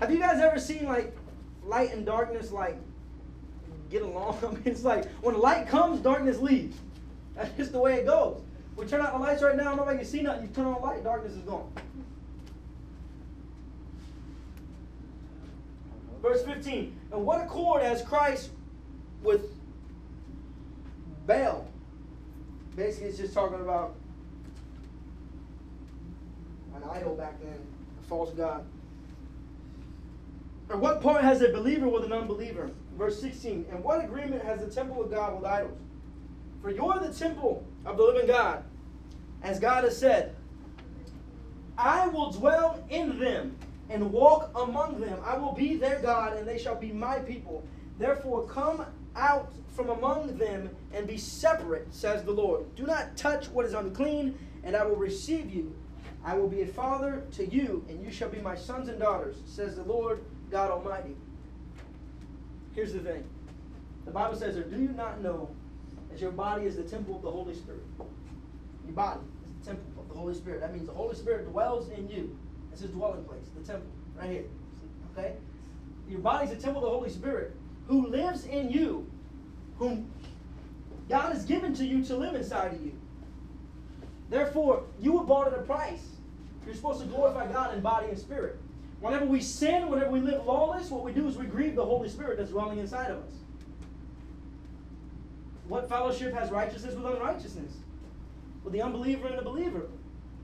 Have 0.00 0.10
you 0.10 0.18
guys 0.18 0.40
ever 0.40 0.58
seen 0.58 0.86
like 0.86 1.16
light 1.62 1.92
and 1.92 2.04
darkness 2.04 2.50
like 2.50 2.76
get 3.88 4.02
along? 4.02 4.36
I 4.42 4.50
mean, 4.50 4.62
it's 4.64 4.82
like 4.82 5.08
when 5.22 5.38
light 5.38 5.68
comes, 5.68 6.00
darkness 6.00 6.40
leaves. 6.40 6.76
That's 7.36 7.56
just 7.56 7.70
the 7.70 7.78
way 7.78 7.94
it 7.94 8.06
goes. 8.06 8.40
We 8.76 8.86
turn 8.86 9.00
out 9.00 9.12
the 9.12 9.18
lights 9.18 9.42
right 9.42 9.56
now, 9.56 9.74
nobody 9.74 9.98
can 9.98 10.06
see 10.06 10.22
nothing. 10.22 10.42
You 10.42 10.48
turn 10.48 10.66
on 10.66 10.74
the 10.74 10.80
light, 10.80 11.04
darkness 11.04 11.34
is 11.34 11.42
gone. 11.42 11.70
Verse 16.20 16.42
15. 16.42 16.96
And 17.12 17.24
what 17.24 17.42
accord 17.42 17.82
has 17.82 18.02
Christ 18.02 18.50
with 19.22 19.52
Baal? 21.26 21.66
Basically, 22.74 23.08
it's 23.08 23.18
just 23.18 23.34
talking 23.34 23.60
about 23.60 23.94
an 26.74 26.82
idol 26.90 27.14
back 27.14 27.40
then, 27.40 27.58
a 28.00 28.08
false 28.08 28.32
god. 28.32 28.64
Or 30.70 30.78
what 30.78 31.02
part 31.02 31.22
has 31.22 31.42
a 31.42 31.48
believer 31.50 31.88
with 31.88 32.04
an 32.04 32.12
unbeliever? 32.12 32.70
Verse 32.96 33.20
16. 33.20 33.66
And 33.70 33.84
what 33.84 34.02
agreement 34.02 34.42
has 34.44 34.60
the 34.60 34.70
temple 34.70 35.02
of 35.02 35.10
God 35.10 35.36
with 35.36 35.44
idols? 35.44 35.78
For 36.62 36.70
you're 36.70 36.98
the 36.98 37.12
temple 37.12 37.66
of 37.84 37.98
the 37.98 38.02
living 38.02 38.26
God. 38.26 38.64
As 39.44 39.60
God 39.60 39.84
has 39.84 39.96
said, 39.96 40.34
I 41.76 42.08
will 42.08 42.32
dwell 42.32 42.82
in 42.88 43.18
them 43.18 43.56
and 43.90 44.10
walk 44.10 44.50
among 44.56 45.02
them. 45.02 45.20
I 45.22 45.36
will 45.36 45.52
be 45.52 45.76
their 45.76 46.00
God, 46.00 46.34
and 46.34 46.48
they 46.48 46.58
shall 46.58 46.74
be 46.74 46.92
my 46.92 47.18
people. 47.18 47.62
Therefore, 47.98 48.46
come 48.46 48.86
out 49.14 49.52
from 49.76 49.90
among 49.90 50.38
them 50.38 50.70
and 50.94 51.06
be 51.06 51.18
separate, 51.18 51.92
says 51.92 52.24
the 52.24 52.32
Lord. 52.32 52.74
Do 52.74 52.86
not 52.86 53.18
touch 53.18 53.48
what 53.48 53.66
is 53.66 53.74
unclean, 53.74 54.38
and 54.62 54.74
I 54.74 54.86
will 54.86 54.96
receive 54.96 55.54
you. 55.54 55.76
I 56.24 56.36
will 56.36 56.48
be 56.48 56.62
a 56.62 56.66
father 56.66 57.22
to 57.32 57.46
you, 57.46 57.84
and 57.90 58.02
you 58.02 58.10
shall 58.10 58.30
be 58.30 58.40
my 58.40 58.56
sons 58.56 58.88
and 58.88 58.98
daughters, 58.98 59.36
says 59.44 59.76
the 59.76 59.84
Lord 59.84 60.24
God 60.50 60.70
Almighty. 60.70 61.16
Here's 62.74 62.94
the 62.94 63.00
thing 63.00 63.24
the 64.06 64.10
Bible 64.10 64.36
says, 64.36 64.56
Or 64.56 64.62
do 64.62 64.80
you 64.80 64.88
not 64.88 65.20
know 65.20 65.50
that 66.10 66.18
your 66.18 66.32
body 66.32 66.64
is 66.64 66.76
the 66.76 66.82
temple 66.82 67.16
of 67.16 67.22
the 67.22 67.30
Holy 67.30 67.54
Spirit? 67.54 67.82
Your 68.84 68.94
body 68.94 69.20
is 69.20 69.66
the 69.66 69.70
temple 69.72 70.02
of 70.02 70.08
the 70.08 70.14
Holy 70.14 70.34
Spirit. 70.34 70.60
That 70.60 70.72
means 70.72 70.86
the 70.86 70.92
Holy 70.92 71.14
Spirit 71.14 71.50
dwells 71.50 71.88
in 71.90 72.08
you. 72.08 72.36
It's 72.72 72.80
his 72.80 72.90
dwelling 72.90 73.24
place, 73.24 73.44
the 73.56 73.64
temple, 73.64 73.88
right 74.16 74.30
here. 74.30 74.44
Okay? 75.12 75.34
Your 76.08 76.20
body's 76.20 76.50
the 76.50 76.56
temple 76.56 76.82
of 76.84 76.90
the 76.90 76.96
Holy 76.96 77.10
Spirit 77.10 77.54
who 77.86 78.06
lives 78.08 78.44
in 78.46 78.70
you, 78.70 79.10
whom 79.78 80.10
God 81.08 81.32
has 81.32 81.44
given 81.44 81.74
to 81.74 81.84
you 81.84 82.02
to 82.04 82.16
live 82.16 82.34
inside 82.34 82.74
of 82.74 82.84
you. 82.84 82.92
Therefore, 84.30 84.84
you 85.00 85.12
were 85.12 85.24
bought 85.24 85.48
at 85.48 85.58
a 85.58 85.62
price. 85.62 86.06
You're 86.64 86.74
supposed 86.74 87.00
to 87.00 87.06
glorify 87.06 87.50
God 87.52 87.74
in 87.74 87.80
body 87.80 88.08
and 88.08 88.18
spirit. 88.18 88.58
Whenever 89.00 89.26
we 89.26 89.40
sin, 89.40 89.88
whenever 89.88 90.10
we 90.10 90.20
live 90.20 90.46
lawless, 90.46 90.90
what 90.90 91.04
we 91.04 91.12
do 91.12 91.28
is 91.28 91.36
we 91.36 91.44
grieve 91.44 91.76
the 91.76 91.84
Holy 91.84 92.08
Spirit 92.08 92.38
that's 92.38 92.50
dwelling 92.50 92.78
inside 92.78 93.10
of 93.10 93.18
us. 93.18 93.32
What 95.68 95.88
fellowship 95.88 96.32
has 96.32 96.50
righteousness 96.50 96.94
with 96.94 97.04
unrighteousness? 97.04 97.72
With 98.64 98.72
the 98.72 98.82
unbeliever 98.82 99.28
and 99.28 99.38
the 99.38 99.42
believer. 99.42 99.86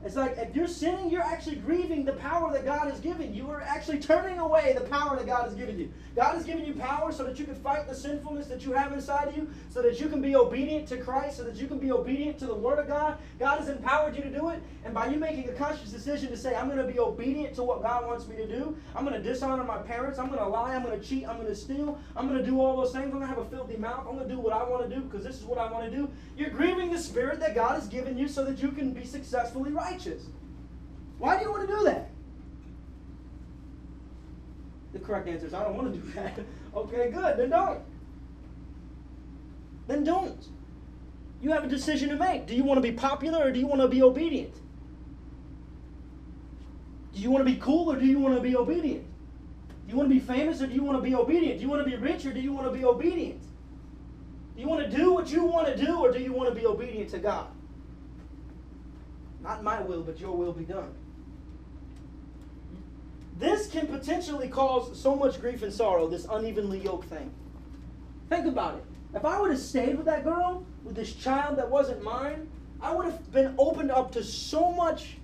It's 0.03 0.15
like 0.15 0.37
if 0.37 0.55
you're 0.55 0.67
sinning, 0.67 1.11
you're 1.11 1.21
actually 1.21 1.57
grieving 1.57 2.05
the 2.05 2.13
power 2.13 2.51
that 2.53 2.65
God 2.65 2.89
has 2.89 2.99
given 2.99 3.33
you. 3.33 3.43
You 3.43 3.51
are 3.51 3.61
actually 3.61 3.99
turning 3.99 4.39
away 4.39 4.73
the 4.77 4.85
power 4.85 5.15
that 5.15 5.25
God 5.25 5.45
has 5.45 5.53
given 5.53 5.77
you. 5.77 5.91
God 6.15 6.35
has 6.35 6.43
given 6.43 6.65
you 6.65 6.73
power 6.73 7.11
so 7.11 7.23
that 7.23 7.39
you 7.39 7.45
can 7.45 7.55
fight 7.55 7.87
the 7.87 7.95
sinfulness 7.95 8.47
that 8.47 8.65
you 8.65 8.73
have 8.73 8.93
inside 8.93 9.29
of 9.29 9.37
you, 9.37 9.49
so 9.69 9.81
that 9.81 9.99
you 9.99 10.09
can 10.09 10.21
be 10.21 10.35
obedient 10.35 10.87
to 10.89 10.97
Christ, 10.97 11.37
so 11.37 11.43
that 11.43 11.55
you 11.55 11.67
can 11.67 11.79
be 11.79 11.91
obedient 11.91 12.37
to 12.39 12.45
the 12.45 12.55
Word 12.55 12.79
of 12.79 12.87
God. 12.87 13.17
God 13.39 13.59
has 13.59 13.69
empowered 13.69 14.15
you 14.15 14.23
to 14.23 14.29
do 14.29 14.49
it. 14.49 14.61
And 14.83 14.93
by 14.93 15.07
you 15.07 15.17
making 15.17 15.47
a 15.49 15.53
conscious 15.53 15.91
decision 15.91 16.29
to 16.29 16.37
say, 16.37 16.55
I'm 16.55 16.67
going 16.67 16.85
to 16.85 16.91
be 16.91 16.99
obedient 16.99 17.55
to 17.55 17.63
what 17.63 17.81
God 17.81 18.07
wants 18.07 18.27
me 18.27 18.35
to 18.37 18.47
do, 18.47 18.75
I'm 18.95 19.05
going 19.05 19.21
to 19.21 19.27
dishonor 19.27 19.63
my 19.63 19.77
parents, 19.77 20.17
I'm 20.17 20.27
going 20.27 20.39
to 20.39 20.47
lie, 20.47 20.75
I'm 20.75 20.83
going 20.83 20.99
to 20.99 21.05
cheat, 21.05 21.27
I'm 21.27 21.35
going 21.35 21.47
to 21.47 21.55
steal, 21.55 21.99
I'm 22.15 22.27
going 22.27 22.39
to 22.39 22.45
do 22.45 22.59
all 22.59 22.75
those 22.75 22.91
things, 22.91 23.05
I'm 23.05 23.11
going 23.11 23.21
to 23.21 23.27
have 23.27 23.37
a 23.37 23.45
filthy 23.45 23.77
mouth, 23.77 24.05
I'm 24.07 24.15
going 24.15 24.27
to 24.27 24.33
do 24.33 24.39
what 24.39 24.53
I 24.53 24.63
want 24.63 24.89
to 24.89 24.93
do 24.93 25.01
because 25.01 25.23
this 25.23 25.37
is 25.37 25.43
what 25.43 25.59
I 25.59 25.71
want 25.71 25.89
to 25.89 25.95
do. 25.95 26.09
You're 26.35 26.49
grieving 26.49 26.91
the 26.91 26.99
Spirit 26.99 27.39
that 27.39 27.53
God 27.53 27.75
has 27.75 27.87
given 27.87 28.17
you 28.17 28.27
so 28.27 28.43
that 28.45 28.59
you 28.59 28.71
can 28.71 28.91
be 28.91 29.05
successfully 29.05 29.71
righteous. 29.91 30.23
Why 31.17 31.37
do 31.37 31.45
you 31.45 31.51
want 31.51 31.67
to 31.67 31.75
do 31.75 31.83
that? 31.83 32.09
The 34.93 34.99
correct 34.99 35.27
answer 35.27 35.45
is 35.45 35.53
I 35.53 35.63
don't 35.63 35.75
want 35.75 35.93
to 35.93 35.99
do 35.99 36.11
that. 36.13 36.39
okay, 36.75 37.11
good. 37.11 37.37
Then 37.37 37.49
don't. 37.49 37.81
Then 39.87 40.03
don't. 40.03 40.47
You 41.41 41.51
have 41.51 41.63
a 41.63 41.67
decision 41.67 42.09
to 42.09 42.15
make. 42.15 42.45
Do 42.47 42.55
you 42.55 42.63
want 42.63 42.77
to 42.77 42.81
be 42.81 42.91
popular 42.91 43.47
or 43.47 43.51
do 43.51 43.59
you 43.59 43.67
want 43.67 43.81
to 43.81 43.87
be 43.87 44.01
obedient? 44.01 44.53
Do 47.13 47.19
you 47.19 47.31
want 47.31 47.45
to 47.45 47.51
be 47.51 47.59
cool 47.59 47.91
or 47.91 47.97
do 47.97 48.05
you 48.05 48.19
want 48.19 48.35
to 48.35 48.41
be 48.41 48.55
obedient? 48.55 49.05
Do 49.85 49.91
you 49.91 49.97
want 49.97 50.09
to 50.09 50.15
be 50.15 50.21
famous 50.21 50.61
or 50.61 50.67
do 50.67 50.73
you 50.73 50.83
want 50.83 50.97
to 50.97 51.01
be 51.01 51.15
obedient? 51.15 51.57
Do 51.57 51.63
you 51.63 51.69
want 51.69 51.83
to 51.83 51.89
be 51.89 51.95
rich 51.95 52.25
or 52.25 52.33
do 52.33 52.39
you 52.39 52.53
want 52.53 52.67
to 52.67 52.77
be 52.77 52.85
obedient? 52.85 53.41
Do 54.55 54.61
you 54.61 54.67
want 54.67 54.89
to 54.89 54.95
do 54.95 55.13
what 55.13 55.31
you 55.31 55.43
want 55.45 55.67
to 55.67 55.85
do 55.85 55.97
or 55.99 56.11
do 56.11 56.19
you 56.19 56.31
want 56.31 56.49
to 56.49 56.55
be 56.55 56.65
obedient 56.65 57.09
to 57.11 57.19
God? 57.19 57.47
Not 59.41 59.63
my 59.63 59.81
will, 59.81 60.01
but 60.01 60.19
your 60.19 60.35
will 60.35 60.53
be 60.53 60.63
done. 60.63 60.93
This 63.37 63.67
can 63.67 63.87
potentially 63.87 64.47
cause 64.47 64.99
so 64.99 65.15
much 65.15 65.41
grief 65.41 65.63
and 65.63 65.73
sorrow, 65.73 66.07
this 66.07 66.27
unevenly 66.29 66.79
yoked 66.79 67.09
thing. 67.09 67.31
Think 68.29 68.45
about 68.45 68.75
it. 68.75 68.83
If 69.15 69.25
I 69.25 69.41
would 69.41 69.51
have 69.51 69.59
stayed 69.59 69.97
with 69.97 70.05
that 70.05 70.23
girl, 70.23 70.63
with 70.83 70.95
this 70.95 71.13
child 71.13 71.57
that 71.57 71.69
wasn't 71.69 72.03
mine, 72.03 72.47
I 72.81 72.93
would 72.93 73.05
have 73.05 73.31
been 73.31 73.55
opened 73.57 73.91
up 73.91 74.11
to 74.13 74.23
so 74.23 74.71
much 74.71 75.17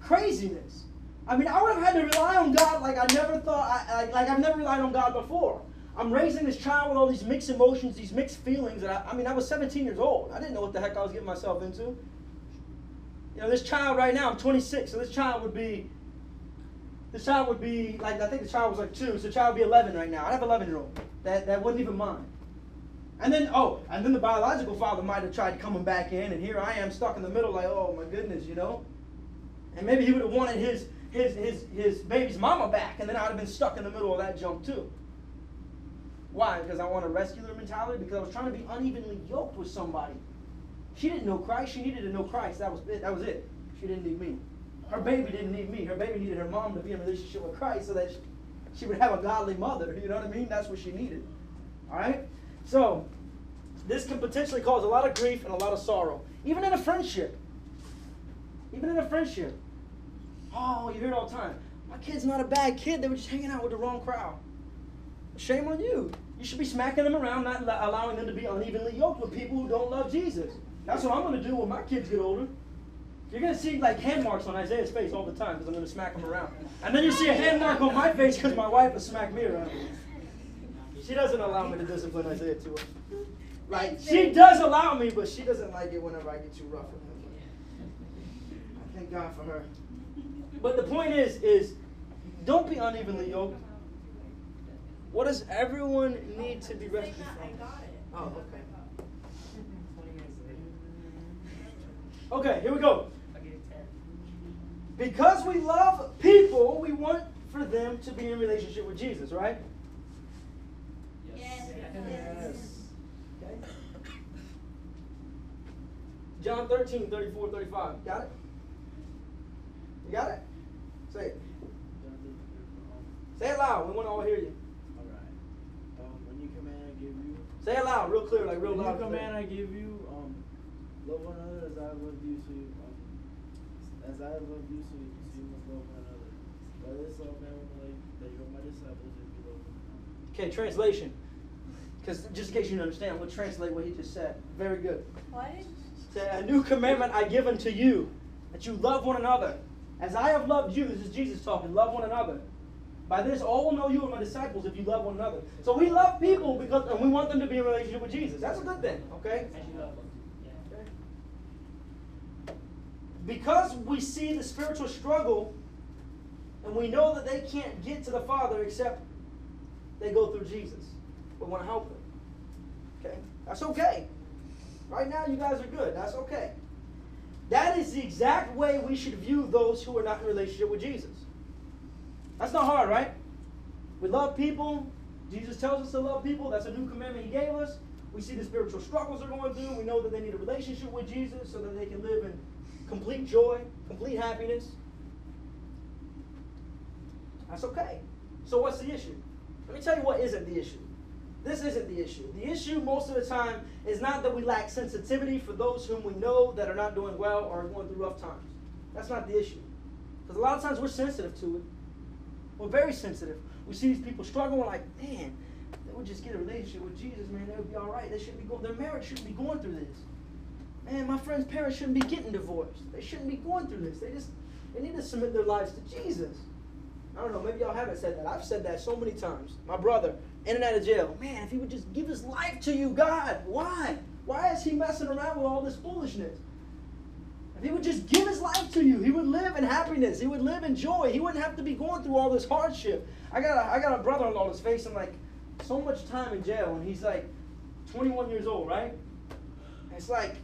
craziness. 0.00 0.84
I 1.26 1.36
mean, 1.36 1.48
I 1.48 1.60
would 1.60 1.74
have 1.74 1.82
had 1.82 1.94
to 1.94 2.02
rely 2.06 2.36
on 2.36 2.52
God 2.52 2.82
like 2.82 2.96
I 2.98 3.12
never 3.12 3.38
thought, 3.38 3.68
I, 3.88 4.04
like 4.12 4.28
I've 4.28 4.38
never 4.38 4.58
relied 4.58 4.80
on 4.80 4.92
God 4.92 5.12
before. 5.12 5.62
I'm 5.96 6.12
raising 6.12 6.44
this 6.44 6.58
child 6.58 6.90
with 6.90 6.98
all 6.98 7.08
these 7.08 7.24
mixed 7.24 7.48
emotions, 7.48 7.96
these 7.96 8.12
mixed 8.12 8.38
feelings. 8.38 8.82
And 8.82 8.92
I, 8.92 9.02
I 9.10 9.16
mean, 9.16 9.26
I 9.26 9.32
was 9.32 9.48
17 9.48 9.84
years 9.84 9.98
old. 9.98 10.30
I 10.32 10.38
didn't 10.38 10.54
know 10.54 10.60
what 10.60 10.72
the 10.72 10.80
heck 10.80 10.96
I 10.96 11.02
was 11.02 11.12
getting 11.12 11.26
myself 11.26 11.62
into. 11.62 11.96
You 13.36 13.42
know, 13.42 13.50
this 13.50 13.62
child 13.62 13.98
right 13.98 14.14
now, 14.14 14.30
I'm 14.30 14.38
26, 14.38 14.90
so 14.90 14.98
this 14.98 15.10
child 15.10 15.42
would 15.42 15.52
be 15.52 15.90
this 17.12 17.26
child 17.26 17.48
would 17.48 17.60
be 17.60 17.98
like 17.98 18.20
I 18.20 18.28
think 18.28 18.42
the 18.42 18.48
child 18.48 18.70
was 18.70 18.80
like 18.80 18.94
two, 18.94 19.18
so 19.18 19.28
the 19.28 19.32
child 19.32 19.54
would 19.54 19.60
be 19.60 19.66
11 19.66 19.94
right 19.94 20.10
now. 20.10 20.24
I'd 20.24 20.32
have 20.32 20.42
11 20.42 20.66
year 20.66 20.78
old 20.78 20.98
that 21.22 21.46
that 21.46 21.62
wasn't 21.62 21.82
even 21.82 21.98
mine. 21.98 22.24
And 23.20 23.30
then, 23.32 23.50
oh, 23.54 23.80
and 23.90 24.04
then 24.04 24.14
the 24.14 24.18
biological 24.18 24.74
father 24.74 25.02
might 25.02 25.22
have 25.22 25.34
tried 25.34 25.60
coming 25.60 25.82
back 25.82 26.12
in, 26.12 26.32
and 26.32 26.42
here 26.42 26.58
I 26.58 26.74
am 26.74 26.90
stuck 26.90 27.16
in 27.16 27.22
the 27.22 27.28
middle, 27.28 27.52
like, 27.52 27.66
oh 27.66 27.94
my 27.96 28.04
goodness, 28.04 28.46
you 28.46 28.54
know? 28.54 28.84
And 29.76 29.86
maybe 29.86 30.04
he 30.04 30.12
would 30.12 30.22
have 30.22 30.32
wanted 30.32 30.56
his, 30.56 30.88
his, 31.10 31.34
his, 31.34 31.64
his 31.74 31.98
baby's 32.00 32.38
mama 32.38 32.68
back, 32.68 33.00
and 33.00 33.08
then 33.08 33.16
I'd 33.16 33.28
have 33.28 33.36
been 33.36 33.46
stuck 33.46 33.78
in 33.78 33.84
the 33.84 33.90
middle 33.90 34.12
of 34.12 34.18
that 34.18 34.38
jump 34.38 34.64
too. 34.66 34.90
Why? 36.32 36.60
Because 36.60 36.78
I 36.78 36.84
want 36.84 37.06
a 37.06 37.08
rescuer 37.08 37.54
mentality? 37.54 38.04
Because 38.04 38.16
I 38.16 38.20
was 38.20 38.30
trying 38.32 38.52
to 38.52 38.58
be 38.58 38.66
unevenly 38.68 39.18
yoked 39.30 39.56
with 39.56 39.70
somebody. 39.70 40.14
She 40.96 41.10
didn't 41.10 41.26
know 41.26 41.38
Christ, 41.38 41.74
she 41.74 41.82
needed 41.82 42.02
to 42.02 42.08
know 42.08 42.24
Christ. 42.24 42.58
That 42.58 42.72
was 42.72 42.80
it. 42.88 43.02
That 43.02 43.14
was 43.14 43.22
it. 43.22 43.48
She 43.78 43.86
didn't 43.86 44.04
need 44.04 44.18
me. 44.18 44.38
Her 44.90 45.00
baby 45.00 45.30
didn't 45.30 45.52
need 45.52 45.70
me. 45.70 45.84
Her 45.84 45.94
baby 45.94 46.20
needed 46.20 46.38
her 46.38 46.48
mom 46.48 46.74
to 46.74 46.80
be 46.80 46.92
in 46.92 47.00
a 47.00 47.04
relationship 47.04 47.42
with 47.42 47.58
Christ 47.58 47.86
so 47.86 47.94
that 47.94 48.10
she, 48.10 48.18
she 48.78 48.86
would 48.86 48.98
have 48.98 49.18
a 49.18 49.22
godly 49.22 49.54
mother. 49.54 49.98
You 50.00 50.08
know 50.08 50.16
what 50.16 50.24
I 50.24 50.28
mean? 50.28 50.48
That's 50.48 50.68
what 50.68 50.78
she 50.78 50.92
needed. 50.92 51.26
All 51.90 51.98
right? 51.98 52.20
So, 52.64 53.06
this 53.86 54.06
can 54.06 54.18
potentially 54.18 54.62
cause 54.62 54.84
a 54.84 54.88
lot 54.88 55.06
of 55.06 55.14
grief 55.14 55.44
and 55.44 55.52
a 55.52 55.56
lot 55.56 55.72
of 55.72 55.78
sorrow, 55.78 56.22
even 56.44 56.64
in 56.64 56.72
a 56.72 56.78
friendship. 56.78 57.38
Even 58.72 58.90
in 58.90 58.98
a 58.98 59.08
friendship. 59.08 59.56
Oh, 60.54 60.90
you 60.92 60.98
hear 60.98 61.08
it 61.08 61.14
all 61.14 61.26
the 61.26 61.36
time. 61.36 61.58
My 61.88 61.98
kid's 61.98 62.24
not 62.24 62.40
a 62.40 62.44
bad 62.44 62.78
kid. 62.78 63.02
They 63.02 63.08
were 63.08 63.16
just 63.16 63.28
hanging 63.28 63.50
out 63.50 63.62
with 63.62 63.72
the 63.72 63.76
wrong 63.76 64.00
crowd. 64.00 64.38
Shame 65.36 65.68
on 65.68 65.78
you. 65.78 66.10
You 66.38 66.44
should 66.44 66.58
be 66.58 66.64
smacking 66.64 67.04
them 67.04 67.14
around, 67.14 67.44
not 67.44 67.62
allowing 67.62 68.16
them 68.16 68.26
to 68.26 68.32
be 68.32 68.46
unevenly 68.46 68.96
yoked 68.96 69.20
with 69.20 69.32
people 69.32 69.58
who 69.58 69.68
don't 69.68 69.90
love 69.90 70.10
Jesus. 70.10 70.52
That's 70.86 71.02
what 71.02 71.14
I'm 71.14 71.22
going 71.22 71.42
to 71.42 71.46
do 71.46 71.56
when 71.56 71.68
my 71.68 71.82
kids 71.82 72.08
get 72.08 72.20
older. 72.20 72.46
You're 73.30 73.40
going 73.40 73.52
to 73.52 73.58
see 73.58 73.78
like 73.78 73.98
hand 73.98 74.22
marks 74.22 74.46
on 74.46 74.54
Isaiah's 74.54 74.90
face 74.90 75.12
all 75.12 75.24
the 75.24 75.32
time 75.32 75.54
because 75.54 75.66
I'm 75.66 75.74
going 75.74 75.84
to 75.84 75.90
smack 75.90 76.14
him 76.14 76.24
around. 76.24 76.54
And 76.84 76.94
then 76.94 77.02
you 77.02 77.10
see 77.10 77.28
a 77.28 77.34
hand 77.34 77.60
mark 77.60 77.80
on 77.80 77.92
my 77.92 78.12
face 78.12 78.36
because 78.36 78.54
my 78.54 78.68
wife 78.68 78.92
has 78.92 79.04
smacked 79.04 79.34
me 79.34 79.44
around. 79.44 79.70
She 81.04 81.14
doesn't 81.14 81.40
allow 81.40 81.68
me 81.68 81.78
to 81.78 81.84
discipline 81.84 82.26
Isaiah 82.26 82.54
too 82.54 82.70
much. 82.70 82.84
Right? 83.68 84.00
She 84.00 84.30
does 84.30 84.60
allow 84.60 84.94
me, 84.94 85.10
but 85.10 85.28
she 85.28 85.42
doesn't 85.42 85.72
like 85.72 85.92
it 85.92 86.00
whenever 86.00 86.30
I 86.30 86.38
get 86.38 86.56
too 86.56 86.64
rough 86.64 86.86
with 86.86 87.02
her. 87.02 87.06
Thank 88.94 89.10
God 89.10 89.34
for 89.36 89.42
her. 89.42 89.64
But 90.62 90.76
the 90.76 90.84
point 90.84 91.12
is, 91.12 91.42
is 91.42 91.74
don't 92.44 92.70
be 92.70 92.76
unevenly 92.76 93.30
yoked. 93.30 93.60
What 95.12 95.24
does 95.24 95.44
everyone 95.50 96.16
need 96.38 96.62
to 96.62 96.74
be 96.74 96.88
rescued 96.88 97.16
from? 97.16 97.68
Oh, 98.14 98.24
okay. 98.24 98.62
Okay, 102.32 102.60
here 102.60 102.72
we 102.72 102.80
go. 102.80 103.08
Because 104.96 105.44
we 105.44 105.60
love 105.60 106.18
people, 106.18 106.80
we 106.80 106.92
want 106.92 107.22
for 107.52 107.64
them 107.64 107.98
to 107.98 108.12
be 108.12 108.32
in 108.32 108.38
relationship 108.38 108.86
with 108.86 108.98
Jesus, 108.98 109.30
right? 109.30 109.58
Yes. 111.36 111.68
Yes. 112.08 112.56
Okay. 113.42 113.54
John 116.42 116.68
13, 116.68 117.10
34, 117.10 117.48
35. 117.50 118.04
Got 118.04 118.22
it? 118.22 118.30
You 120.06 120.12
got 120.12 120.30
it? 120.30 120.38
Say 121.12 121.26
it. 121.26 121.40
Say 123.38 123.50
it 123.50 123.58
loud. 123.58 123.88
We 123.88 123.94
want 123.94 124.06
to 124.06 124.10
all 124.12 124.22
hear 124.22 124.36
you. 124.36 124.56
Alright. 124.98 125.20
Um, 126.00 126.26
when 126.26 126.40
you 126.40 126.48
command, 126.56 126.82
I 126.86 126.90
give 126.98 127.08
you. 127.10 127.36
Say 127.64 127.76
it 127.76 127.84
loud, 127.84 128.10
real 128.10 128.22
clear, 128.22 128.46
like 128.46 128.62
real 128.62 128.74
when 128.74 128.86
loud. 128.86 128.98
you 128.98 129.04
command, 129.04 129.36
I 129.36 129.42
give 129.42 129.74
you. 129.74 129.95
Love 131.06 131.20
one 131.22 131.38
another 131.38 131.70
as 131.70 131.78
I 131.78 131.86
have 131.94 132.02
loved 132.02 132.18
you. 132.26 132.34
So 132.42 132.50
you, 132.50 132.66
um, 132.82 132.94
as 134.10 134.18
I 134.20 134.30
have 134.34 134.42
loved 134.42 134.66
you, 134.70 134.82
so 134.82 134.94
you, 134.98 135.10
so 135.14 135.38
you 135.38 135.46
must 135.54 135.66
love 135.70 135.86
one 135.86 136.02
another. 136.02 136.30
By 136.82 136.90
this 136.98 137.14
love, 137.22 137.38
man 137.38 137.54
will 137.54 137.70
know 137.78 137.94
that 138.22 138.30
you're 138.34 138.50
my 138.50 138.62
disciples 138.66 139.14
if 139.14 139.28
you 139.30 139.42
love 139.46 139.60
one 139.62 139.78
another. 139.86 140.34
Okay, 140.34 140.50
translation. 140.50 141.14
Because 142.00 142.26
just 142.34 142.50
in 142.50 142.54
case 142.54 142.70
you 142.70 142.76
don't 142.76 142.90
understand, 142.90 143.20
we'll 143.20 143.30
translate 143.30 143.72
what 143.72 143.84
he 143.84 143.92
just 143.92 144.14
said. 144.14 144.34
Very 144.58 144.82
good. 144.82 145.06
Why 145.30 145.54
did 145.56 145.66
Say, 146.12 146.28
a 146.32 146.42
new 146.42 146.62
commandment 146.62 147.12
I 147.12 147.24
give 147.24 147.46
unto 147.46 147.70
you, 147.70 148.10
that 148.52 148.66
you 148.66 148.74
love 148.74 149.04
one 149.04 149.16
another. 149.16 149.58
As 150.00 150.14
I 150.14 150.30
have 150.30 150.48
loved 150.48 150.76
you, 150.76 150.86
this 150.86 151.06
is 151.06 151.14
Jesus 151.14 151.44
talking, 151.44 151.74
love 151.74 151.92
one 151.92 152.04
another. 152.04 152.40
By 153.08 153.22
this, 153.22 153.42
all 153.42 153.66
will 153.66 153.76
know 153.76 153.88
you 153.88 154.02
are 154.04 154.08
my 154.08 154.18
disciples 154.18 154.66
if 154.66 154.76
you 154.76 154.82
love 154.82 155.04
one 155.04 155.14
another. 155.14 155.42
So 155.62 155.76
we 155.76 155.90
love 155.90 156.20
people 156.20 156.58
because, 156.58 156.88
and 156.90 157.00
we 157.00 157.08
want 157.08 157.28
them 157.28 157.38
to 157.40 157.46
be 157.46 157.58
in 157.58 157.64
relationship 157.64 158.02
with 158.02 158.12
Jesus. 158.12 158.40
That's 158.40 158.58
a 158.58 158.62
good 158.62 158.80
thing, 158.80 159.02
okay? 159.14 159.46
Because 163.26 163.74
we 163.74 164.00
see 164.00 164.36
the 164.36 164.42
spiritual 164.42 164.88
struggle, 164.88 165.52
and 166.64 166.74
we 166.74 166.88
know 166.88 167.14
that 167.14 167.26
they 167.26 167.40
can't 167.40 167.84
get 167.84 168.04
to 168.04 168.10
the 168.10 168.20
Father 168.20 168.62
except 168.62 169.02
they 170.00 170.12
go 170.12 170.28
through 170.28 170.46
Jesus. 170.46 170.84
We 171.40 171.46
want 171.46 171.62
to 171.62 171.66
help 171.66 171.88
them. 171.88 171.98
Okay? 173.04 173.18
That's 173.46 173.62
okay. 173.62 174.06
Right 174.88 175.08
now, 175.08 175.26
you 175.26 175.36
guys 175.36 175.60
are 175.60 175.66
good. 175.66 175.94
That's 175.94 176.14
okay. 176.14 176.52
That 177.50 177.78
is 177.78 177.92
the 177.92 178.02
exact 178.02 178.54
way 178.56 178.78
we 178.78 178.96
should 178.96 179.14
view 179.14 179.48
those 179.50 179.82
who 179.82 179.96
are 179.98 180.02
not 180.02 180.20
in 180.20 180.26
relationship 180.26 180.70
with 180.70 180.80
Jesus. 180.80 181.10
That's 182.38 182.52
not 182.52 182.64
hard, 182.64 182.88
right? 182.88 183.12
We 184.00 184.08
love 184.08 184.36
people. 184.36 184.86
Jesus 185.32 185.56
tells 185.56 185.86
us 185.86 185.92
to 185.92 186.00
love 186.00 186.22
people. 186.22 186.50
That's 186.50 186.66
a 186.66 186.76
new 186.76 186.88
commandment 186.88 187.24
he 187.24 187.32
gave 187.32 187.54
us. 187.54 187.78
We 188.12 188.20
see 188.20 188.34
the 188.34 188.44
spiritual 188.44 188.80
struggles 188.80 189.20
they're 189.20 189.28
going 189.28 189.54
through. 189.54 189.76
We 189.76 189.84
know 189.84 190.00
that 190.02 190.12
they 190.12 190.20
need 190.20 190.34
a 190.34 190.38
relationship 190.38 190.90
with 190.92 191.12
Jesus 191.12 191.50
so 191.50 191.58
that 191.58 191.78
they 191.78 191.86
can 191.86 192.02
live 192.02 192.24
in 192.24 192.38
complete 192.88 193.26
joy, 193.26 193.60
complete 193.88 194.16
happiness. 194.16 194.68
That's 197.48 197.64
okay. 197.64 198.00
So, 198.44 198.60
what's 198.60 198.78
the 198.78 198.92
issue? 198.92 199.14
Let 199.66 199.76
me 199.76 199.82
tell 199.82 199.96
you 199.96 200.02
what 200.02 200.20
isn't 200.20 200.46
the 200.46 200.60
issue. 200.60 200.78
This 201.44 201.62
isn't 201.62 201.88
the 201.88 202.02
issue. 202.02 202.32
The 202.34 202.50
issue, 202.50 202.80
most 202.80 203.08
of 203.08 203.14
the 203.14 203.24
time, 203.24 203.60
is 203.86 204.00
not 204.00 204.22
that 204.24 204.34
we 204.34 204.42
lack 204.42 204.68
sensitivity 204.68 205.38
for 205.38 205.52
those 205.52 205.86
whom 205.86 206.02
we 206.02 206.12
know 206.14 206.52
that 206.52 206.68
are 206.68 206.74
not 206.74 206.94
doing 206.94 207.16
well 207.16 207.44
or 207.44 207.60
are 207.60 207.68
going 207.68 207.88
through 207.88 208.04
rough 208.04 208.20
times. 208.20 208.50
That's 208.94 209.08
not 209.08 209.28
the 209.28 209.38
issue. 209.38 209.60
Because 210.22 210.38
a 210.38 210.40
lot 210.40 210.56
of 210.56 210.62
times 210.62 210.80
we're 210.80 210.88
sensitive 210.88 211.38
to 211.40 211.56
it. 211.56 211.62
We're 212.58 212.68
very 212.68 212.92
sensitive. 212.92 213.38
We 213.66 213.74
see 213.74 213.92
these 213.92 214.04
people 214.04 214.24
struggling, 214.24 214.60
we're 214.60 214.66
like, 214.66 214.84
man, 215.00 215.36
they 215.86 215.92
would 215.92 216.06
just 216.06 216.24
get 216.24 216.34
a 216.34 216.38
relationship 216.38 216.82
with 216.82 216.98
Jesus, 216.98 217.28
man, 217.28 217.46
they 217.46 217.54
would 217.54 217.70
be 217.70 217.76
all 217.76 217.86
right. 217.86 218.10
They 218.10 218.18
shouldn't 218.18 218.38
be 218.38 218.48
going, 218.48 218.62
their 218.62 218.74
marriage 218.74 219.06
shouldn't 219.06 219.26
be 219.26 219.32
going 219.32 219.60
through 219.60 219.74
this. 219.74 219.98
Man, 220.90 221.06
my 221.06 221.18
friend's 221.18 221.46
parents 221.46 221.76
shouldn't 221.78 221.94
be 221.94 222.08
getting 222.08 222.32
divorced. 222.32 222.92
They 222.92 223.02
shouldn't 223.02 223.28
be 223.28 223.36
going 223.36 223.66
through 223.66 223.78
this. 223.78 223.98
They 223.98 224.12
just, 224.12 224.28
they 224.74 224.80
need 224.80 224.94
to 224.96 225.02
submit 225.02 225.32
their 225.32 225.42
lives 225.42 225.72
to 225.72 226.02
Jesus. 226.02 226.36
I 227.16 227.22
don't 227.22 227.32
know, 227.32 227.40
maybe 227.40 227.60
y'all 227.60 227.74
haven't 227.74 227.98
said 227.98 228.18
that. 228.18 228.26
I've 228.26 228.44
said 228.44 228.62
that 228.64 228.78
so 228.80 228.94
many 228.94 229.12
times. 229.12 229.52
My 229.66 229.76
brother, 229.76 230.14
in 230.44 230.56
and 230.56 230.64
out 230.64 230.74
of 230.74 230.84
jail. 230.84 231.16
Man, 231.20 231.42
if 231.42 231.50
he 231.50 231.56
would 231.56 231.70
just 231.70 231.92
give 231.92 232.06
his 232.06 232.22
life 232.24 232.60
to 232.60 232.76
you, 232.76 232.90
God, 232.90 233.42
why? 233.46 233.96
Why 234.26 234.52
is 234.52 234.62
he 234.62 234.72
messing 234.72 235.08
around 235.08 235.38
with 235.38 235.46
all 235.46 235.62
this 235.62 235.76
foolishness? 235.76 236.38
If 237.56 237.64
he 237.64 237.70
would 237.70 237.82
just 237.82 238.06
give 238.06 238.28
his 238.28 238.40
life 238.40 238.70
to 238.72 238.84
you, 238.84 239.00
he 239.00 239.10
would 239.10 239.26
live 239.26 239.56
in 239.56 239.64
happiness. 239.64 240.20
He 240.20 240.26
would 240.26 240.42
live 240.42 240.62
in 240.62 240.76
joy. 240.76 241.10
He 241.10 241.20
wouldn't 241.20 241.42
have 241.42 241.56
to 241.56 241.62
be 241.62 241.72
going 241.72 242.02
through 242.02 242.16
all 242.16 242.28
this 242.28 242.46
hardship. 242.46 243.08
I 243.32 243.40
got 243.40 243.56
a, 243.56 243.72
I 243.72 243.80
got 243.80 243.98
a 243.98 244.02
brother-in-law 244.02 244.48
that's 244.48 244.60
facing 244.60 244.92
like 244.92 245.14
so 245.64 245.80
much 245.80 246.06
time 246.08 246.34
in 246.34 246.44
jail, 246.44 246.76
and 246.76 246.86
he's 246.86 247.02
like 247.02 247.26
21 247.92 248.28
years 248.28 248.46
old, 248.46 248.68
right? 248.68 248.92
It's 249.96 250.10
like 250.10 250.36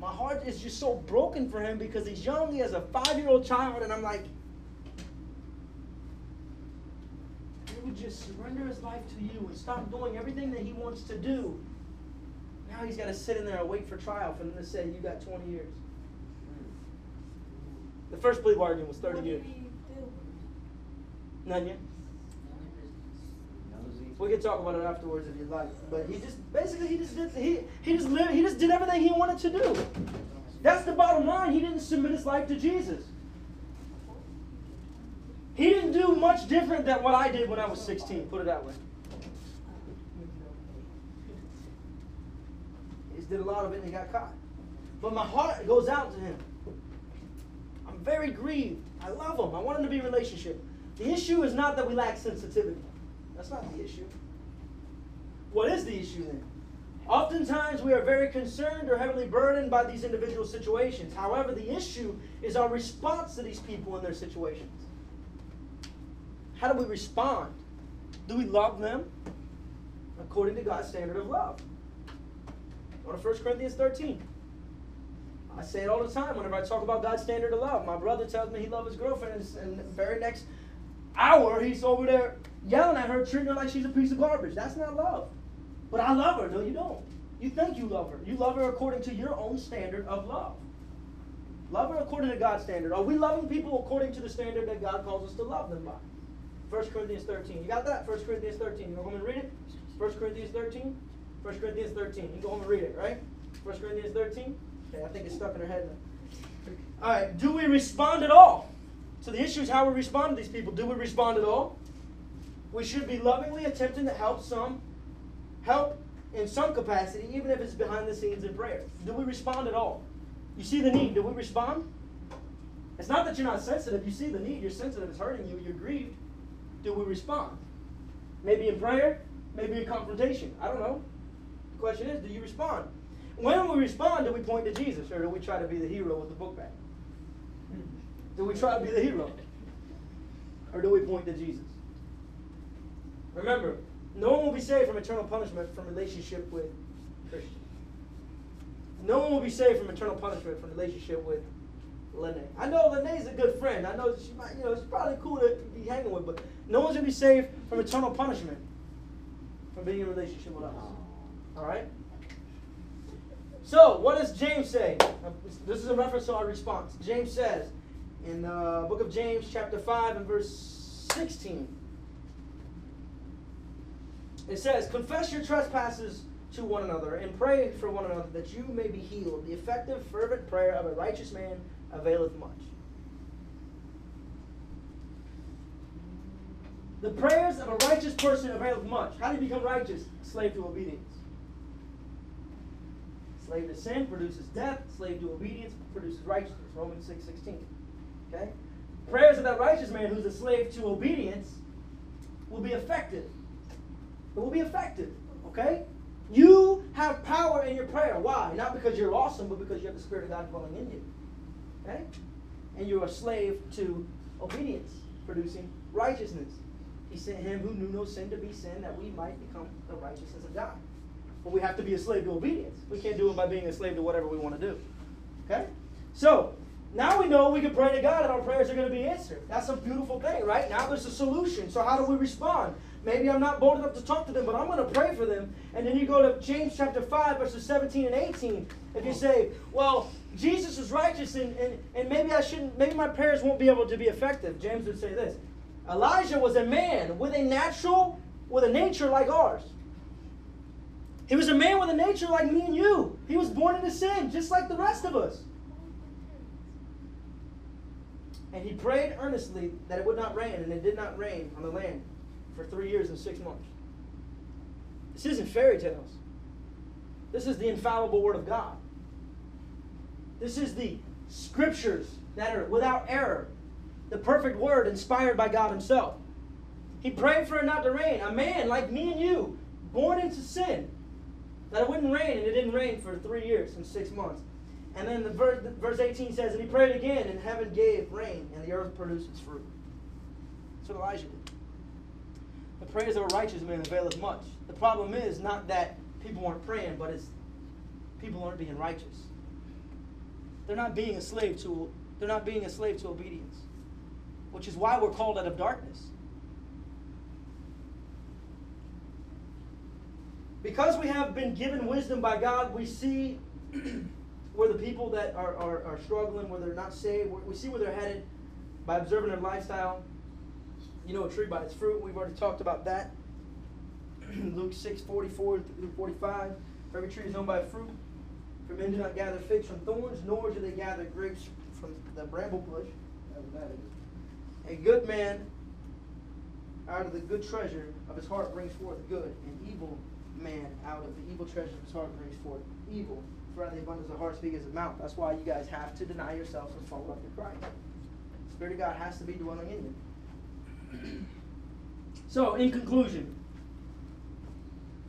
my 0.00 0.10
heart 0.10 0.46
is 0.46 0.60
just 0.60 0.78
so 0.78 0.94
broken 1.06 1.50
for 1.50 1.60
him 1.60 1.78
because 1.78 2.06
he's 2.06 2.24
young. 2.24 2.52
He 2.52 2.58
has 2.58 2.72
a 2.72 2.80
five-year-old 2.80 3.46
child, 3.46 3.82
and 3.82 3.92
I'm 3.92 4.02
like, 4.02 4.24
he 7.66 7.80
would 7.82 7.96
just 7.96 8.26
surrender 8.26 8.66
his 8.66 8.82
life 8.82 9.02
to 9.16 9.22
you 9.22 9.46
and 9.46 9.56
stop 9.56 9.90
doing 9.90 10.16
everything 10.16 10.50
that 10.50 10.60
he 10.60 10.72
wants 10.72 11.02
to 11.04 11.16
do. 11.16 11.58
Now 12.70 12.84
he's 12.84 12.96
got 12.96 13.06
to 13.06 13.14
sit 13.14 13.36
in 13.36 13.46
there 13.46 13.58
and 13.58 13.68
wait 13.68 13.86
for 13.88 13.96
trial 13.96 14.34
for 14.34 14.44
them 14.44 14.54
to 14.54 14.64
say 14.64 14.86
you 14.86 15.00
got 15.02 15.20
20 15.22 15.50
years. 15.50 15.72
The 18.10 18.16
first 18.16 18.42
plea 18.42 18.54
bargain 18.54 18.86
was 18.86 18.96
30 18.98 19.22
years. 19.22 19.44
None 21.46 21.66
yet. 21.66 21.78
We 24.18 24.28
can 24.30 24.40
talk 24.40 24.60
about 24.60 24.76
it 24.76 24.84
afterwards 24.84 25.28
if 25.28 25.36
you'd 25.36 25.50
like. 25.50 25.68
But 25.90 26.06
he 26.08 26.18
just 26.18 26.36
basically 26.52 26.86
he 26.86 26.98
just 26.98 27.16
did 27.16 27.30
he 27.32 27.60
he 27.82 27.94
just 27.94 28.08
lived 28.08 28.30
he 28.30 28.42
just 28.42 28.58
did 28.58 28.70
everything 28.70 29.02
he 29.02 29.10
wanted 29.10 29.38
to 29.38 29.50
do. 29.50 29.76
That's 30.62 30.84
the 30.84 30.92
bottom 30.92 31.26
line. 31.26 31.52
He 31.52 31.60
didn't 31.60 31.80
submit 31.80 32.12
his 32.12 32.24
life 32.24 32.48
to 32.48 32.56
Jesus. 32.56 33.04
He 35.54 35.70
didn't 35.70 35.92
do 35.92 36.08
much 36.16 36.48
different 36.48 36.84
than 36.84 37.02
what 37.02 37.14
I 37.14 37.30
did 37.30 37.48
when 37.48 37.60
I 37.60 37.66
was 37.66 37.80
16, 37.80 38.26
put 38.26 38.40
it 38.40 38.46
that 38.46 38.64
way. 38.64 38.72
He 43.12 43.16
just 43.18 43.30
did 43.30 43.40
a 43.40 43.44
lot 43.44 43.64
of 43.64 43.72
it 43.72 43.76
and 43.76 43.84
he 43.84 43.92
got 43.92 44.10
caught. 44.10 44.32
But 45.00 45.12
my 45.12 45.24
heart 45.24 45.66
goes 45.66 45.88
out 45.88 46.12
to 46.12 46.18
him. 46.18 46.36
I'm 47.86 47.98
very 47.98 48.30
grieved. 48.30 48.82
I 49.00 49.10
love 49.10 49.38
him. 49.38 49.54
I 49.54 49.60
want 49.60 49.78
him 49.78 49.84
to 49.84 49.90
be 49.90 49.98
in 49.98 50.04
relationship. 50.04 50.60
The 50.96 51.12
issue 51.12 51.42
is 51.44 51.54
not 51.54 51.76
that 51.76 51.86
we 51.86 51.94
lack 51.94 52.16
sensitivity. 52.16 52.80
That's 53.36 53.50
not 53.50 53.70
the 53.76 53.84
issue. 53.84 54.06
What 55.52 55.70
is 55.70 55.84
the 55.84 55.98
issue 55.98 56.24
then? 56.24 56.42
Oftentimes 57.06 57.82
we 57.82 57.92
are 57.92 58.02
very 58.02 58.28
concerned 58.28 58.88
or 58.88 58.96
heavily 58.96 59.26
burdened 59.26 59.70
by 59.70 59.84
these 59.84 60.04
individual 60.04 60.46
situations. 60.46 61.14
However, 61.14 61.52
the 61.52 61.74
issue 61.74 62.16
is 62.42 62.56
our 62.56 62.68
response 62.68 63.34
to 63.36 63.42
these 63.42 63.60
people 63.60 63.96
in 63.96 64.02
their 64.02 64.14
situations. 64.14 64.70
How 66.56 66.72
do 66.72 66.78
we 66.78 66.86
respond? 66.86 67.52
Do 68.26 68.38
we 68.38 68.44
love 68.44 68.80
them 68.80 69.10
according 70.18 70.56
to 70.56 70.62
God's 70.62 70.88
standard 70.88 71.16
of 71.16 71.26
love? 71.26 71.60
Go 73.04 73.12
to 73.12 73.18
1 73.18 73.38
Corinthians 73.38 73.74
13. 73.74 74.22
I 75.58 75.62
say 75.62 75.82
it 75.82 75.88
all 75.88 76.02
the 76.02 76.12
time 76.12 76.36
whenever 76.36 76.54
I 76.54 76.62
talk 76.62 76.82
about 76.82 77.02
God's 77.02 77.22
standard 77.22 77.52
of 77.52 77.60
love. 77.60 77.84
My 77.84 77.96
brother 77.96 78.24
tells 78.24 78.50
me 78.50 78.60
he 78.60 78.66
loves 78.66 78.88
his 78.88 78.96
girlfriend, 78.96 79.34
and, 79.34 79.58
and 79.58 79.78
the 79.78 79.84
very 79.84 80.18
next 80.18 80.44
hour 81.16 81.62
he's 81.62 81.84
over 81.84 82.06
there 82.06 82.36
yelling 82.66 82.96
at 82.96 83.08
her, 83.08 83.24
treating 83.24 83.48
her 83.48 83.54
like 83.54 83.68
she's 83.68 83.84
a 83.84 83.90
piece 83.90 84.12
of 84.12 84.18
garbage. 84.18 84.54
That's 84.54 84.76
not 84.76 84.96
love. 84.96 85.28
But 85.90 86.00
I 86.00 86.12
love 86.12 86.40
her. 86.40 86.48
No, 86.48 86.60
you 86.60 86.72
don't. 86.72 87.00
You 87.40 87.50
think 87.50 87.76
you 87.76 87.86
love 87.86 88.10
her. 88.10 88.18
You 88.24 88.36
love 88.36 88.56
her 88.56 88.68
according 88.68 89.02
to 89.02 89.14
your 89.14 89.38
own 89.38 89.58
standard 89.58 90.06
of 90.06 90.26
love. 90.26 90.56
Love 91.70 91.90
her 91.90 91.98
according 91.98 92.30
to 92.30 92.36
God's 92.36 92.64
standard. 92.64 92.92
Are 92.92 93.02
we 93.02 93.16
loving 93.16 93.48
people 93.48 93.84
according 93.84 94.12
to 94.12 94.20
the 94.20 94.28
standard 94.28 94.68
that 94.68 94.80
God 94.80 95.04
calls 95.04 95.30
us 95.30 95.36
to 95.36 95.42
love 95.42 95.70
them 95.70 95.84
by? 95.84 95.92
1 96.70 96.90
Corinthians 96.90 97.24
13. 97.24 97.62
You 97.62 97.68
got 97.68 97.84
that? 97.86 98.06
1 98.08 98.24
Corinthians 98.24 98.56
13. 98.56 98.90
You 98.90 98.96
want 98.96 99.18
to 99.18 99.24
read 99.24 99.36
it? 99.36 99.52
1 99.98 100.12
Corinthians 100.14 100.50
13? 100.52 100.96
1 101.42 101.60
Corinthians 101.60 101.96
13. 101.96 102.32
You 102.34 102.42
go 102.42 102.50
home 102.50 102.60
and 102.60 102.68
read 102.68 102.82
it, 102.82 102.96
right? 102.98 103.18
1 103.62 103.78
Corinthians 103.78 104.14
13? 104.14 104.56
Okay, 104.92 105.04
I 105.04 105.08
think 105.08 105.26
it's 105.26 105.34
stuck 105.34 105.54
in 105.54 105.60
her 105.60 105.66
head 105.66 105.88
now. 105.88 107.06
All 107.06 107.12
right, 107.12 107.36
do 107.38 107.52
we 107.52 107.66
respond 107.66 108.24
at 108.24 108.30
all? 108.30 108.70
So 109.24 109.30
the 109.30 109.40
issue 109.40 109.62
is 109.62 109.70
how 109.70 109.88
we 109.88 109.94
respond 109.94 110.36
to 110.36 110.42
these 110.42 110.52
people. 110.52 110.70
Do 110.70 110.84
we 110.84 110.94
respond 110.96 111.38
at 111.38 111.44
all? 111.44 111.78
We 112.72 112.84
should 112.84 113.08
be 113.08 113.18
lovingly 113.18 113.64
attempting 113.64 114.04
to 114.04 114.12
help 114.12 114.42
some, 114.42 114.82
help 115.62 115.98
in 116.34 116.46
some 116.46 116.74
capacity, 116.74 117.26
even 117.32 117.50
if 117.50 117.58
it's 117.60 117.72
behind 117.72 118.06
the 118.06 118.14
scenes 118.14 118.44
in 118.44 118.52
prayer. 118.52 118.82
Do 119.06 119.14
we 119.14 119.24
respond 119.24 119.66
at 119.66 119.72
all? 119.72 120.02
You 120.58 120.62
see 120.62 120.82
the 120.82 120.90
need. 120.90 121.14
Do 121.14 121.22
we 121.22 121.32
respond? 121.32 121.90
It's 122.98 123.08
not 123.08 123.24
that 123.24 123.38
you're 123.38 123.46
not 123.46 123.62
sensitive. 123.62 124.04
You 124.04 124.12
see 124.12 124.28
the 124.28 124.40
need. 124.40 124.60
You're 124.60 124.70
sensitive. 124.70 125.08
It's 125.08 125.18
hurting 125.18 125.48
you. 125.48 125.58
You're 125.64 125.72
grieved. 125.72 126.14
Do 126.82 126.92
we 126.92 127.04
respond? 127.06 127.56
Maybe 128.42 128.68
in 128.68 128.78
prayer, 128.78 129.22
maybe 129.56 129.78
in 129.78 129.86
confrontation. 129.86 130.54
I 130.60 130.68
don't 130.68 130.80
know. 130.80 131.02
The 131.76 131.80
question 131.80 132.10
is, 132.10 132.22
do 132.22 132.30
you 132.30 132.42
respond? 132.42 132.88
When 133.36 133.72
we 133.72 133.78
respond, 133.78 134.26
do 134.26 134.32
we 134.32 134.40
point 134.40 134.66
to 134.66 134.74
Jesus 134.74 135.10
or 135.10 135.22
do 135.22 135.30
we 135.30 135.40
try 135.40 135.62
to 135.62 135.66
be 135.66 135.78
the 135.78 135.88
hero 135.88 136.18
with 136.20 136.28
the 136.28 136.34
book 136.34 136.58
bag? 136.58 136.68
Do 138.36 138.44
we 138.44 138.54
try 138.54 138.78
to 138.78 138.84
be 138.84 138.90
the 138.90 139.00
hero? 139.00 139.30
Or 140.72 140.80
do 140.80 140.90
we 140.90 141.00
point 141.00 141.26
to 141.26 141.32
Jesus? 141.32 141.62
Remember, 143.34 143.76
no 144.16 144.32
one 144.32 144.46
will 144.46 144.52
be 144.52 144.60
saved 144.60 144.88
from 144.88 144.98
eternal 144.98 145.24
punishment 145.24 145.74
from 145.74 145.86
relationship 145.86 146.50
with 146.50 146.66
Christians. 147.30 147.54
No 149.04 149.18
one 149.18 149.32
will 149.32 149.40
be 149.40 149.50
saved 149.50 149.78
from 149.78 149.90
eternal 149.90 150.16
punishment 150.16 150.60
from 150.60 150.70
relationship 150.70 151.22
with 151.24 151.40
Lene. 152.14 152.46
I 152.58 152.68
know 152.68 152.88
Lene's 152.88 153.26
a 153.26 153.32
good 153.32 153.58
friend. 153.58 153.86
I 153.86 153.96
know 153.96 154.14
she 154.16 154.32
might, 154.32 154.56
you 154.56 154.64
know, 154.64 154.72
it's 154.72 154.82
probably 154.82 155.16
cool 155.20 155.36
to 155.38 155.56
be 155.74 155.88
hanging 155.88 156.10
with, 156.10 156.26
but 156.26 156.40
no 156.68 156.80
one's 156.80 156.94
gonna 156.94 157.06
be 157.06 157.12
saved 157.12 157.48
from 157.68 157.80
eternal 157.80 158.10
punishment 158.10 158.58
from 159.74 159.84
being 159.84 160.00
in 160.00 160.06
a 160.06 160.10
relationship 160.10 160.52
with 160.52 160.64
us. 160.64 160.74
All 161.56 161.66
right. 161.66 161.86
So, 163.64 163.98
what 163.98 164.18
does 164.18 164.38
James 164.38 164.70
say? 164.70 164.96
This 165.66 165.78
is 165.78 165.88
a 165.88 165.94
reference 165.94 166.26
to 166.26 166.34
our 166.34 166.46
response. 166.46 166.94
James 167.04 167.32
says 167.32 167.68
in 168.26 168.42
the 168.42 168.86
book 168.88 169.00
of 169.00 169.12
James, 169.12 169.46
chapter 169.52 169.78
5, 169.78 170.16
and 170.16 170.26
verse 170.26 171.06
16. 171.12 171.68
It 174.48 174.58
says, 174.58 174.88
Confess 174.88 175.32
your 175.32 175.42
trespasses 175.42 176.22
to 176.54 176.64
one 176.64 176.84
another 176.84 177.16
and 177.16 177.36
pray 177.38 177.72
for 177.80 177.90
one 177.90 178.04
another 178.04 178.28
that 178.32 178.52
you 178.52 178.64
may 178.68 178.88
be 178.88 178.98
healed. 178.98 179.46
The 179.46 179.52
effective, 179.52 180.04
fervent 180.06 180.48
prayer 180.48 180.72
of 180.72 180.86
a 180.86 180.92
righteous 180.92 181.32
man 181.32 181.60
availeth 181.92 182.34
much. 182.36 182.50
The 187.00 187.10
prayers 187.10 187.58
of 187.58 187.68
a 187.68 187.86
righteous 187.86 188.14
person 188.14 188.50
availeth 188.50 188.84
much. 188.84 189.12
How 189.20 189.32
do 189.32 189.34
you 189.34 189.48
become 189.48 189.62
righteous? 189.62 190.04
Slave 190.22 190.54
to 190.54 190.64
obedience. 190.64 191.14
Slave 193.44 193.68
to 193.68 193.74
sin 193.74 194.06
produces 194.06 194.46
death. 194.46 194.80
Slave 194.96 195.20
to 195.20 195.32
obedience 195.32 195.74
produces 195.92 196.20
righteousness. 196.22 196.70
Romans 196.74 197.06
6 197.06 197.24
16. 197.24 197.66
Okay? 198.34 198.48
Prayers 199.10 199.38
of 199.38 199.44
that 199.44 199.58
righteous 199.60 199.90
man 199.90 200.06
who's 200.06 200.24
a 200.24 200.32
slave 200.32 200.72
to 200.74 200.86
obedience 200.86 201.50
will 202.48 202.60
be 202.60 202.72
effective. 202.72 203.24
It 204.36 204.40
will 204.40 204.50
be 204.50 204.60
effective. 204.60 205.10
Okay? 205.46 205.82
You 206.30 206.84
have 206.94 207.22
power 207.24 207.64
in 207.64 207.76
your 207.76 207.86
prayer. 207.86 208.18
Why? 208.18 208.52
Not 208.56 208.74
because 208.74 208.98
you're 208.98 209.14
awesome, 209.14 209.48
but 209.48 209.58
because 209.58 209.80
you 209.80 209.86
have 209.86 209.96
the 209.96 210.02
Spirit 210.02 210.24
of 210.24 210.30
God 210.30 210.50
dwelling 210.50 210.74
in 210.76 210.90
you. 210.90 211.04
Okay? 211.84 212.02
And 212.78 212.88
you're 212.88 213.04
a 213.04 213.08
slave 213.08 213.60
to 213.76 214.06
obedience, 214.40 214.92
producing 215.26 215.70
righteousness. 215.92 216.48
He 217.10 217.18
sent 217.18 217.38
him 217.38 217.60
who 217.60 217.74
knew 217.74 217.88
no 217.88 218.04
sin 218.04 218.30
to 218.30 218.36
be 218.36 218.52
sin 218.52 218.80
that 218.80 218.98
we 218.98 219.10
might 219.10 219.38
become 219.46 219.68
the 219.88 219.94
righteousness 219.94 220.44
of 220.44 220.54
God. 220.54 220.72
But 221.44 221.52
we 221.52 221.60
have 221.60 221.76
to 221.76 221.82
be 221.82 221.94
a 221.94 221.98
slave 221.98 222.24
to 222.24 222.32
obedience. 222.32 222.80
We 222.90 222.98
can't 222.98 223.18
do 223.18 223.30
it 223.30 223.36
by 223.36 223.46
being 223.46 223.66
a 223.66 223.72
slave 223.72 223.94
to 223.96 224.02
whatever 224.02 224.26
we 224.26 224.38
want 224.38 224.58
to 224.58 224.66
do. 224.66 224.80
Okay? 225.44 225.66
So, 226.14 226.56
now 226.94 227.20
we 227.20 227.26
know 227.28 227.50
we 227.50 227.60
can 227.60 227.74
pray 227.74 227.94
to 227.94 228.00
God 228.00 228.22
and 228.22 228.32
our 228.32 228.40
prayers 228.40 228.70
are 228.70 228.74
going 228.74 228.88
to 228.88 228.94
be 228.94 229.04
answered. 229.04 229.42
That's 229.48 229.68
a 229.68 229.76
beautiful 229.76 230.20
thing, 230.20 230.44
right? 230.44 230.70
Now 230.70 230.86
there's 230.86 231.06
a 231.06 231.10
solution. 231.10 231.68
So, 231.68 231.82
how 231.82 231.96
do 231.98 232.04
we 232.04 232.16
respond? 232.16 232.74
Maybe 233.04 233.28
I'm 233.28 233.40
not 233.40 233.60
bold 233.60 233.80
enough 233.80 233.94
to 233.94 234.02
talk 234.02 234.26
to 234.26 234.32
them, 234.32 234.46
but 234.46 234.54
I'm 234.54 234.66
going 234.66 234.78
to 234.78 234.84
pray 234.84 235.14
for 235.14 235.26
them. 235.26 235.52
And 235.74 235.86
then 235.86 235.98
you 235.98 236.06
go 236.06 236.22
to 236.22 236.40
James 236.40 236.74
chapter 236.76 237.02
5, 237.02 237.38
verses 237.38 237.66
17 237.66 238.06
and 238.06 238.14
18. 238.14 238.66
If 238.94 239.04
you 239.04 239.12
say, 239.12 239.50
well, 239.72 240.10
Jesus 240.36 240.78
is 240.78 240.90
righteous 240.90 241.34
and, 241.34 241.56
and, 241.58 241.78
and 241.94 242.08
maybe 242.08 242.32
I 242.32 242.40
shouldn't, 242.40 242.78
maybe 242.78 242.94
my 242.94 243.08
prayers 243.08 243.42
won't 243.42 243.58
be 243.58 243.68
able 243.68 243.86
to 243.86 243.96
be 243.98 244.06
effective. 244.06 244.60
James 244.60 244.86
would 244.86 244.98
say 244.98 245.12
this 245.12 245.36
Elijah 245.90 246.38
was 246.38 246.56
a 246.56 246.64
man 246.64 247.18
with 247.18 247.34
a 247.34 247.42
natural, 247.42 248.20
with 248.48 248.64
a 248.64 248.70
nature 248.70 249.08
like 249.08 249.28
ours. 249.28 249.62
He 251.26 251.36
was 251.36 251.48
a 251.48 251.54
man 251.54 251.80
with 251.80 251.90
a 251.90 251.96
nature 251.96 252.28
like 252.28 252.50
me 252.50 252.62
and 252.62 252.76
you. 252.76 253.18
He 253.28 253.36
was 253.36 253.50
born 253.50 253.76
into 253.76 253.90
sin, 253.90 254.30
just 254.30 254.50
like 254.50 254.68
the 254.68 254.76
rest 254.76 255.04
of 255.04 255.16
us. 255.16 255.40
And 258.54 258.64
he 258.64 258.72
prayed 258.72 259.16
earnestly 259.20 259.72
that 259.88 259.98
it 259.98 260.04
would 260.06 260.16
not 260.16 260.36
rain, 260.36 260.54
and 260.54 260.72
it 260.72 260.82
did 260.82 260.94
not 260.94 261.18
rain 261.18 261.50
on 261.56 261.64
the 261.64 261.70
land 261.70 262.02
for 262.54 262.64
three 262.64 262.88
years 262.88 263.08
and 263.08 263.18
six 263.18 263.40
months. 263.40 263.66
This 265.12 265.26
isn't 265.26 265.48
fairy 265.48 265.78
tales. 265.78 266.12
This 267.32 267.48
is 267.48 267.58
the 267.58 267.68
infallible 267.68 268.22
Word 268.22 268.36
of 268.36 268.46
God. 268.46 268.76
This 270.38 270.56
is 270.56 270.76
the 270.76 270.98
scriptures 271.28 272.06
that 272.36 272.54
are 272.54 272.64
without 272.66 273.06
error, 273.08 273.48
the 274.10 274.18
perfect 274.18 274.56
Word 274.56 274.86
inspired 274.86 275.36
by 275.36 275.48
God 275.48 275.70
Himself. 275.70 276.14
He 277.00 277.10
prayed 277.10 277.48
for 277.48 277.58
it 277.58 277.64
not 277.64 277.82
to 277.82 277.90
rain. 277.90 278.20
A 278.20 278.30
man 278.30 278.68
like 278.68 278.90
me 278.90 279.12
and 279.12 279.20
you, 279.20 279.58
born 279.92 280.20
into 280.20 280.40
sin, 280.40 280.90
that 281.72 281.82
it 281.82 281.88
wouldn't 281.88 282.12
rain, 282.12 282.38
and 282.38 282.46
it 282.46 282.52
didn't 282.52 282.72
rain 282.72 283.00
for 283.00 283.18
three 283.18 283.46
years 283.46 283.74
and 283.74 283.84
six 283.84 284.12
months. 284.12 284.42
And 284.96 285.08
then 285.08 285.24
the 285.24 285.30
verse, 285.30 285.64
verse 285.80 285.98
18 285.98 286.32
says, 286.32 286.52
And 286.52 286.62
he 286.62 286.68
prayed 286.68 286.94
again, 286.94 287.26
and 287.26 287.40
heaven 287.40 287.72
gave 287.74 288.12
rain, 288.12 288.48
and 288.54 288.64
the 288.64 288.72
earth 288.72 288.96
produced 288.96 289.28
its 289.28 289.40
fruit. 289.40 289.64
That's 290.78 290.90
what 290.90 290.98
Elijah 290.98 291.24
did. 291.24 291.50
The 292.80 292.86
prayers 292.86 293.16
of 293.16 293.22
a 293.22 293.26
righteous 293.26 293.62
man 293.62 293.80
availeth 293.80 294.20
much. 294.20 294.42
The 294.66 294.72
problem 294.72 295.14
is 295.14 295.40
not 295.40 295.66
that 295.68 295.98
people 296.22 296.42
weren't 296.42 296.64
praying, 296.64 296.96
but 296.96 297.10
it's 297.10 297.26
people 298.20 298.42
aren't 298.44 298.58
being 298.58 298.76
righteous. 298.78 299.26
They're 300.66 300.76
not 300.76 300.94
being 300.94 301.16
a 301.16 301.20
slave 301.20 301.60
to 301.62 301.90
they're 302.18 302.28
not 302.28 302.44
being 302.44 302.64
a 302.64 302.70
slave 302.70 303.00
to 303.02 303.08
obedience. 303.08 303.56
Which 304.52 304.68
is 304.68 304.76
why 304.76 304.98
we're 305.00 305.10
called 305.10 305.36
out 305.36 305.46
of 305.46 305.58
darkness. 305.58 306.04
Because 310.62 310.96
we 310.96 311.08
have 311.08 311.34
been 311.34 311.54
given 311.54 311.86
wisdom 311.86 312.20
by 312.20 312.38
God, 312.38 312.72
we 312.72 312.86
see 312.86 313.38
where 314.54 314.68
the 314.68 314.78
people 314.78 315.10
that 315.10 315.34
are, 315.34 315.56
are, 315.56 315.84
are 315.84 315.98
struggling, 316.04 316.48
where 316.48 316.60
they're 316.60 316.74
not 316.74 316.94
saved, 316.94 317.30
we 317.30 317.54
see 317.54 317.68
where 317.68 317.80
they're 317.80 317.94
headed 317.94 318.24
by 318.86 318.98
observing 318.98 319.30
their 319.30 319.40
lifestyle. 319.40 320.02
You 321.06 321.14
know 321.14 321.24
a 321.24 321.30
tree 321.30 321.46
by 321.46 321.62
its 321.62 321.74
fruit. 321.74 322.02
We've 322.02 322.16
already 322.16 322.34
talked 322.34 322.60
about 322.60 322.84
that. 322.84 323.10
Luke 324.54 324.72
6, 324.72 325.00
44 325.02 325.60
through 325.76 325.92
45. 325.96 326.52
Every 326.94 327.08
tree 327.08 327.24
is 327.24 327.32
known 327.32 327.46
by 327.46 327.62
fruit. 327.64 327.90
For 328.68 328.74
men 328.74 328.92
do 328.92 328.96
not 328.96 329.14
gather 329.14 329.38
figs 329.38 329.66
from 329.66 329.80
thorns, 329.80 330.20
nor 330.24 330.50
do 330.50 330.60
they 330.60 330.70
gather 330.70 331.04
grapes 331.04 331.48
from 331.80 331.94
the 332.14 332.24
bramble 332.24 332.60
bush. 332.60 332.88
A 334.68 334.76
good 334.76 335.06
man 335.06 335.44
out 336.88 337.06
of 337.06 337.12
the 337.12 337.18
good 337.18 337.46
treasure 337.46 337.92
of 338.08 338.16
his 338.16 338.26
heart 338.26 338.54
brings 338.54 338.72
forth 338.74 338.96
good, 339.08 339.34
and 339.44 339.68
evil 339.68 339.98
man 340.40 340.66
out 340.86 341.04
of 341.04 341.14
the 341.16 341.32
evil 341.32 341.44
treasure 341.44 341.70
of 341.70 341.84
his 341.84 341.92
heart 341.92 342.16
brings 342.18 342.34
forth 342.42 342.62
evil. 342.90 343.22
For 343.54 343.70
the 343.72 343.78
abundance 343.78 344.10
of 344.10 344.18
heart 344.18 344.36
speaks 344.36 344.64
his 344.64 344.74
mouth. 344.74 344.96
That's 345.00 345.16
why 345.16 345.32
you 345.32 345.44
guys 345.44 345.68
have 345.68 345.94
to 345.96 346.04
deny 346.04 346.34
yourselves 346.34 346.74
and 346.76 346.88
follow 346.88 347.16
after 347.16 347.28
Christ. 347.40 347.60
The 347.60 348.52
Spirit 348.52 348.72
of 348.72 348.78
God 348.78 348.96
has 348.96 349.18
to 349.18 349.24
be 349.24 349.34
dwelling 349.34 349.70
in 349.70 349.84
you. 349.84 349.94
So, 352.26 352.54
in 352.56 352.72
conclusion, 352.72 353.32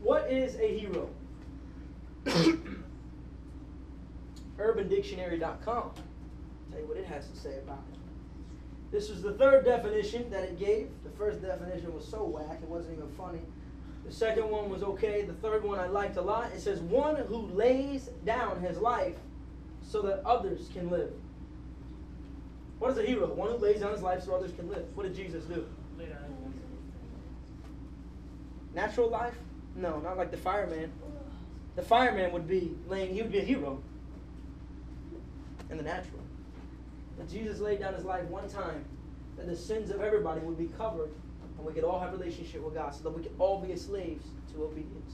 what 0.01 0.29
is 0.31 0.58
a 0.58 0.77
hero? 0.77 1.10
UrbanDictionary.com. 4.58 5.91
Tell 6.71 6.79
you 6.79 6.88
what 6.88 6.97
it 6.97 7.05
has 7.05 7.27
to 7.29 7.36
say 7.36 7.58
about 7.58 7.84
it. 7.91 7.97
This 8.91 9.10
was 9.10 9.23
the 9.23 9.34
third 9.34 9.65
definition 9.65 10.29
that 10.29 10.43
it 10.43 10.60
gave. 10.60 10.89
The 11.03 11.10
first 11.17 11.41
definition 11.41 11.93
was 11.95 12.08
so 12.08 12.23
whack 12.23 12.60
it 12.62 12.69
wasn't 12.69 12.97
even 12.97 13.10
funny. 13.10 13.41
The 14.06 14.12
second 14.12 14.50
one 14.50 14.70
was 14.70 14.84
okay. 14.84 15.24
The 15.24 15.34
third 15.34 15.63
one 15.63 15.80
I 15.80 15.88
liked 15.88 16.18
a 16.18 16.22
lot. 16.22 16.52
It 16.54 16.62
says, 16.62 16.80
one 16.80 17.15
who 17.15 17.48
lays 17.48 18.10
down 18.24 18.62
his 18.62 18.78
life 18.78 19.15
so 19.82 20.02
that 20.04 20.26
others 20.26 20.70
can 20.74 20.89
live. 20.89 21.12
What 22.80 22.91
is 22.91 22.98
a 22.98 23.04
hero? 23.04 23.28
One 23.34 23.50
who 23.50 23.58
lays 23.58 23.80
down 23.80 23.94
his 23.94 24.02
life 24.02 24.24
so 24.24 24.36
others 24.36 24.52
can 24.52 24.70
live. 24.70 24.86
What 24.96 25.04
did 25.04 25.15
Jesus 25.15 25.46
do? 25.46 25.65
Natural 28.76 29.10
life? 29.10 29.36
No, 29.76 30.00
not 30.02 30.18
like 30.18 30.32
the 30.32 30.38
fireman. 30.38 30.91
The 31.76 31.82
fireman 31.82 32.32
would 32.34 32.48
be 32.48 32.76
laying, 32.88 33.13
he 33.13 33.22
would 33.22 33.32
be 33.32 33.39
a 33.39 33.44
hero 33.44 33.82
in 35.70 35.78
the 35.78 35.84
natural. 35.84 36.20
But 37.18 37.30
Jesus 37.30 37.60
laid 37.60 37.80
down 37.80 37.94
his 37.94 38.04
life 38.04 38.26
one 38.26 38.50
time 38.50 38.84
that 39.38 39.48
the 39.48 39.56
sins 39.56 39.89
of 39.91 40.02
everybody 40.02 40.41
would 40.41 40.58
be 40.58 40.68
covered 40.78 41.10
and 41.58 41.65
we 41.65 41.74
could 41.74 41.84
all 41.84 42.00
have 42.00 42.12
relationship 42.13 42.63
with 42.63 42.74
God 42.74 42.94
so 42.94 43.04
that 43.04 43.12
we 43.12 43.24
could 43.24 43.36
all 43.39 43.60
be 43.60 43.76
slaves 43.76 44.26
to 44.54 44.63
obedience. 44.63 45.13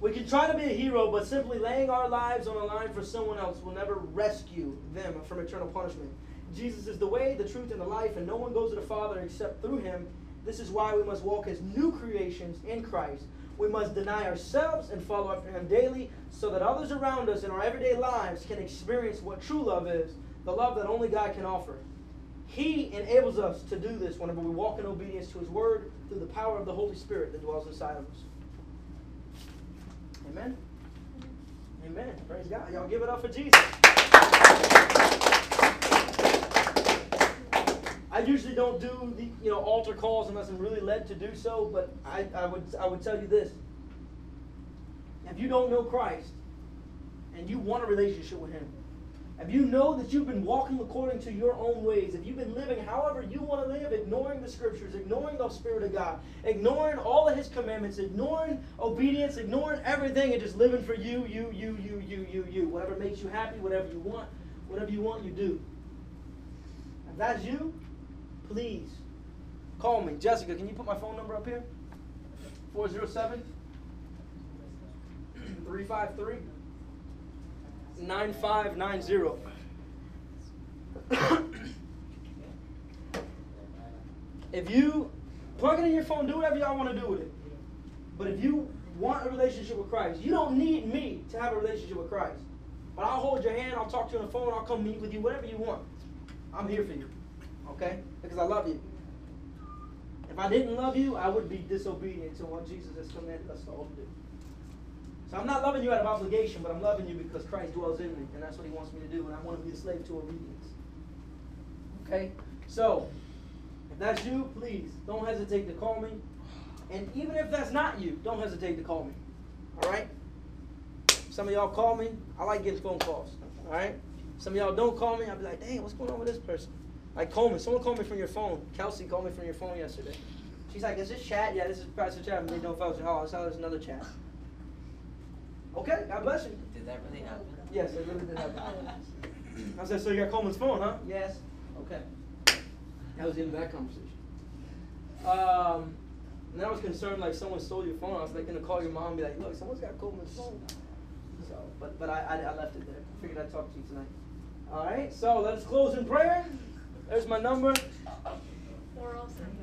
We 0.00 0.12
can 0.12 0.28
try 0.28 0.46
to 0.46 0.56
be 0.56 0.64
a 0.64 0.76
hero, 0.76 1.10
but 1.10 1.26
simply 1.26 1.58
laying 1.58 1.88
our 1.88 2.08
lives 2.08 2.46
on 2.46 2.56
a 2.56 2.64
line 2.64 2.92
for 2.92 3.02
someone 3.02 3.38
else 3.38 3.62
will 3.62 3.72
never 3.72 3.94
rescue 3.94 4.76
them 4.92 5.22
from 5.26 5.40
eternal 5.40 5.68
punishment. 5.68 6.10
Jesus 6.54 6.86
is 6.86 6.98
the 6.98 7.06
way, 7.06 7.34
the 7.34 7.48
truth, 7.48 7.72
and 7.72 7.80
the 7.80 7.86
life, 7.86 8.16
and 8.16 8.26
no 8.26 8.36
one 8.36 8.52
goes 8.52 8.70
to 8.70 8.76
the 8.76 8.82
Father 8.82 9.20
except 9.20 9.62
through 9.62 9.78
him. 9.78 10.06
This 10.44 10.60
is 10.60 10.70
why 10.70 10.94
we 10.94 11.02
must 11.02 11.24
walk 11.24 11.48
as 11.48 11.60
new 11.60 11.92
creations 11.92 12.62
in 12.64 12.82
Christ. 12.82 13.24
We 13.58 13.68
must 13.68 13.94
deny 13.94 14.24
ourselves 14.24 14.90
and 14.90 15.02
follow 15.02 15.34
after 15.34 15.50
him 15.50 15.66
daily 15.66 16.10
so 16.30 16.50
that 16.50 16.62
others 16.62 16.92
around 16.92 17.30
us 17.30 17.42
in 17.42 17.50
our 17.50 17.62
everyday 17.62 17.96
lives 17.96 18.44
can 18.44 18.58
experience 18.58 19.22
what 19.22 19.40
true 19.40 19.64
love 19.64 19.86
is 19.86 20.12
the 20.44 20.52
love 20.52 20.76
that 20.76 20.86
only 20.86 21.08
God 21.08 21.34
can 21.34 21.44
offer. 21.44 21.76
He 22.46 22.92
enables 22.92 23.38
us 23.38 23.62
to 23.64 23.78
do 23.78 23.96
this 23.98 24.18
whenever 24.18 24.40
we 24.40 24.50
walk 24.50 24.78
in 24.78 24.86
obedience 24.86 25.30
to 25.32 25.38
his 25.38 25.48
word 25.48 25.90
through 26.08 26.20
the 26.20 26.26
power 26.26 26.58
of 26.58 26.64
the 26.66 26.72
Holy 26.72 26.94
Spirit 26.94 27.32
that 27.32 27.42
dwells 27.42 27.66
inside 27.66 27.96
of 27.96 28.04
us. 28.04 28.22
Amen. 30.30 30.56
Amen. 31.86 32.14
Praise 32.28 32.46
God. 32.46 32.72
Y'all 32.72 32.88
give 32.88 33.02
it 33.02 33.08
up 33.08 33.20
for 33.20 33.28
Jesus. 33.28 33.52
I 38.16 38.20
usually 38.20 38.54
don't 38.54 38.80
do 38.80 39.12
the 39.16 39.28
you 39.44 39.50
know 39.50 39.58
altar 39.58 39.92
calls 39.92 40.30
unless 40.30 40.48
I'm 40.48 40.56
really 40.56 40.80
led 40.80 41.06
to 41.08 41.14
do 41.14 41.34
so, 41.34 41.68
but 41.70 41.94
I, 42.04 42.26
I 42.34 42.46
would 42.46 42.64
I 42.80 42.86
would 42.86 43.02
tell 43.02 43.20
you 43.20 43.26
this. 43.26 43.50
If 45.28 45.38
you 45.38 45.48
don't 45.48 45.70
know 45.70 45.82
Christ 45.82 46.28
and 47.36 47.48
you 47.48 47.58
want 47.58 47.84
a 47.84 47.86
relationship 47.86 48.38
with 48.38 48.52
him, 48.52 48.66
if 49.40 49.50
you 49.50 49.66
know 49.66 49.94
that 49.98 50.12
you've 50.12 50.26
been 50.26 50.44
walking 50.44 50.80
according 50.80 51.20
to 51.20 51.32
your 51.32 51.54
own 51.54 51.84
ways, 51.84 52.14
if 52.14 52.24
you've 52.24 52.38
been 52.38 52.54
living 52.54 52.82
however 52.84 53.22
you 53.22 53.40
want 53.40 53.66
to 53.66 53.72
live, 53.72 53.92
ignoring 53.92 54.40
the 54.40 54.48
scriptures, 54.48 54.94
ignoring 54.94 55.36
the 55.36 55.48
Spirit 55.50 55.82
of 55.82 55.92
God, 55.92 56.20
ignoring 56.44 56.98
all 56.98 57.28
of 57.28 57.36
His 57.36 57.48
commandments, 57.48 57.98
ignoring 57.98 58.64
obedience, 58.80 59.36
ignoring 59.36 59.80
everything, 59.84 60.32
and 60.32 60.42
just 60.42 60.56
living 60.56 60.82
for 60.82 60.94
you, 60.94 61.26
you, 61.26 61.50
you, 61.52 61.78
you, 61.82 62.02
you, 62.06 62.26
you, 62.30 62.46
you, 62.50 62.68
whatever 62.68 62.96
makes 62.96 63.20
you 63.20 63.28
happy, 63.28 63.58
whatever 63.58 63.88
you 63.88 63.98
want, 63.98 64.26
whatever 64.68 64.90
you 64.90 65.02
want, 65.02 65.22
you 65.22 65.30
do. 65.30 65.60
If 67.10 67.18
that's 67.18 67.44
you, 67.44 67.74
please 68.48 68.88
call 69.78 70.00
me. 70.00 70.14
Jessica, 70.18 70.54
can 70.54 70.66
you 70.66 70.74
put 70.74 70.86
my 70.86 70.96
phone 70.98 71.14
number 71.14 71.36
up 71.36 71.46
here? 71.46 71.62
407 72.72 73.42
353 75.66 76.55
9590. 77.98 79.42
if 84.52 84.70
you 84.70 85.10
plug 85.58 85.78
it 85.78 85.84
in 85.84 85.94
your 85.94 86.04
phone, 86.04 86.26
do 86.26 86.36
whatever 86.36 86.58
y'all 86.58 86.76
want 86.76 86.94
to 86.94 87.00
do 87.00 87.06
with 87.06 87.20
it. 87.20 87.32
But 88.18 88.28
if 88.28 88.42
you 88.42 88.70
want 88.98 89.26
a 89.26 89.30
relationship 89.30 89.76
with 89.76 89.90
Christ, 89.90 90.20
you 90.20 90.30
don't 90.30 90.58
need 90.58 90.92
me 90.92 91.22
to 91.30 91.40
have 91.40 91.52
a 91.52 91.56
relationship 91.56 91.96
with 91.96 92.08
Christ. 92.08 92.40
But 92.94 93.04
I'll 93.04 93.20
hold 93.20 93.44
your 93.44 93.52
hand, 93.52 93.74
I'll 93.76 93.90
talk 93.90 94.08
to 94.08 94.14
you 94.14 94.20
on 94.20 94.26
the 94.26 94.32
phone, 94.32 94.52
I'll 94.52 94.64
come 94.64 94.84
meet 94.84 95.00
with 95.00 95.12
you, 95.12 95.20
whatever 95.20 95.46
you 95.46 95.58
want. 95.58 95.82
I'm 96.54 96.68
here 96.68 96.84
for 96.84 96.92
you. 96.92 97.10
Okay? 97.70 97.98
Because 98.22 98.38
I 98.38 98.44
love 98.44 98.66
you. 98.66 98.80
If 100.30 100.38
I 100.38 100.48
didn't 100.48 100.76
love 100.76 100.96
you, 100.96 101.16
I 101.16 101.28
would 101.28 101.48
be 101.48 101.58
disobedient 101.58 102.36
to 102.38 102.46
what 102.46 102.66
Jesus 102.66 102.96
has 102.96 103.08
commanded 103.08 103.50
us 103.50 103.62
to 103.64 103.70
all 103.70 103.88
do. 103.96 104.06
So 105.30 105.36
I'm 105.36 105.46
not 105.46 105.62
loving 105.62 105.82
you 105.82 105.92
out 105.92 106.00
of 106.00 106.06
obligation, 106.06 106.62
but 106.62 106.70
I'm 106.70 106.82
loving 106.82 107.08
you 107.08 107.14
because 107.14 107.44
Christ 107.44 107.72
dwells 107.72 107.98
in 108.00 108.08
me, 108.08 108.26
and 108.34 108.42
that's 108.42 108.56
what 108.56 108.66
He 108.66 108.72
wants 108.72 108.92
me 108.92 109.00
to 109.00 109.06
do, 109.08 109.26
and 109.26 109.34
I 109.34 109.40
want 109.40 109.58
to 109.58 109.66
be 109.66 109.72
a 109.72 109.76
slave 109.76 110.06
to 110.06 110.18
obedience. 110.18 110.66
Okay? 112.06 112.30
So, 112.68 113.08
if 113.90 113.98
that's 113.98 114.24
you, 114.24 114.50
please 114.58 114.90
don't 115.06 115.26
hesitate 115.26 115.66
to 115.66 115.74
call 115.74 116.00
me. 116.00 116.10
And 116.90 117.10
even 117.16 117.34
if 117.34 117.50
that's 117.50 117.72
not 117.72 118.00
you, 118.00 118.20
don't 118.22 118.40
hesitate 118.40 118.76
to 118.76 118.84
call 118.84 119.04
me. 119.04 119.12
All 119.82 119.90
right? 119.90 120.08
Some 121.30 121.48
of 121.48 121.54
y'all 121.54 121.68
call 121.68 121.96
me. 121.96 122.10
I 122.38 122.44
like 122.44 122.62
getting 122.62 122.80
phone 122.80 122.98
calls. 123.00 123.30
All 123.66 123.72
right? 123.72 123.96
Some 124.38 124.52
of 124.52 124.58
y'all 124.58 124.74
don't 124.74 124.96
call 124.96 125.16
me. 125.16 125.26
I'll 125.26 125.36
be 125.36 125.44
like, 125.44 125.60
dang, 125.60 125.82
what's 125.82 125.94
going 125.94 126.10
on 126.10 126.18
with 126.20 126.28
this 126.28 126.38
person? 126.38 126.70
Like, 127.16 127.32
call 127.32 127.50
me. 127.50 127.58
Someone 127.58 127.82
called 127.82 127.98
me 127.98 128.04
from 128.04 128.18
your 128.18 128.28
phone. 128.28 128.64
Kelsey 128.76 129.04
called 129.04 129.24
me 129.24 129.32
from 129.32 129.44
your 129.44 129.54
phone 129.54 129.76
yesterday. 129.76 130.14
She's 130.72 130.82
like, 130.82 130.98
is 130.98 131.08
this 131.08 131.24
chat? 131.24 131.54
Yeah, 131.54 131.66
this 131.66 131.78
is 131.78 131.84
Pastor. 131.96 132.20
And 132.32 132.48
they 132.48 132.58
don't 132.58 132.78
fellowship 132.78 133.02
hall. 133.02 133.24
I 133.24 133.26
saw 133.26 133.42
there's 133.42 133.56
another 133.56 133.78
chat. 133.78 134.04
Okay, 135.76 136.04
God 136.08 136.22
bless 136.22 136.44
you. 136.44 136.58
Did 136.74 136.86
that 136.86 137.00
really 137.10 137.24
happen? 137.24 137.46
Yes, 137.72 137.92
it 137.94 138.06
really 138.06 138.26
did 138.26 138.38
happen. 138.38 138.60
I 139.80 139.84
said, 139.84 140.00
so 140.00 140.10
you 140.10 140.22
got 140.22 140.30
Coleman's 140.30 140.56
phone, 140.56 140.80
huh? 140.80 140.94
Yes. 141.06 141.36
Okay. 141.80 142.00
That 143.16 143.26
was 143.26 143.36
the 143.36 143.42
end 143.42 143.54
of 143.54 143.60
that 143.60 143.72
conversation. 143.72 144.10
Um, 145.26 145.94
and 146.52 146.60
then 146.60 146.66
I 146.66 146.70
was 146.70 146.80
concerned 146.80 147.20
like 147.20 147.34
someone 147.34 147.60
stole 147.60 147.84
your 147.86 147.96
phone. 147.96 148.16
I 148.16 148.22
was 148.22 148.32
like 148.32 148.46
gonna 148.46 148.60
call 148.60 148.82
your 148.82 148.92
mom 148.92 149.08
and 149.08 149.16
be 149.16 149.22
like, 149.24 149.38
look, 149.38 149.54
someone's 149.54 149.80
got 149.80 149.98
Coleman's 149.98 150.34
phone. 150.36 150.60
So, 151.48 151.56
but 151.78 151.98
but 151.98 152.08
I, 152.08 152.20
I, 152.20 152.36
I 152.36 152.56
left 152.56 152.76
it 152.76 152.86
there. 152.86 152.96
I 152.96 153.20
figured 153.20 153.38
I'd 153.38 153.50
talk 153.50 153.72
to 153.72 153.78
you 153.78 153.84
tonight. 153.88 154.08
All 154.72 154.84
right. 154.84 155.12
So 155.12 155.40
let's 155.40 155.64
close 155.64 155.96
in 155.96 156.04
prayer. 156.04 156.46
There's 157.08 157.26
my 157.26 157.38
number. 157.38 157.74
Four 158.94 159.16
oh 159.16 159.28
seven. 159.28 159.56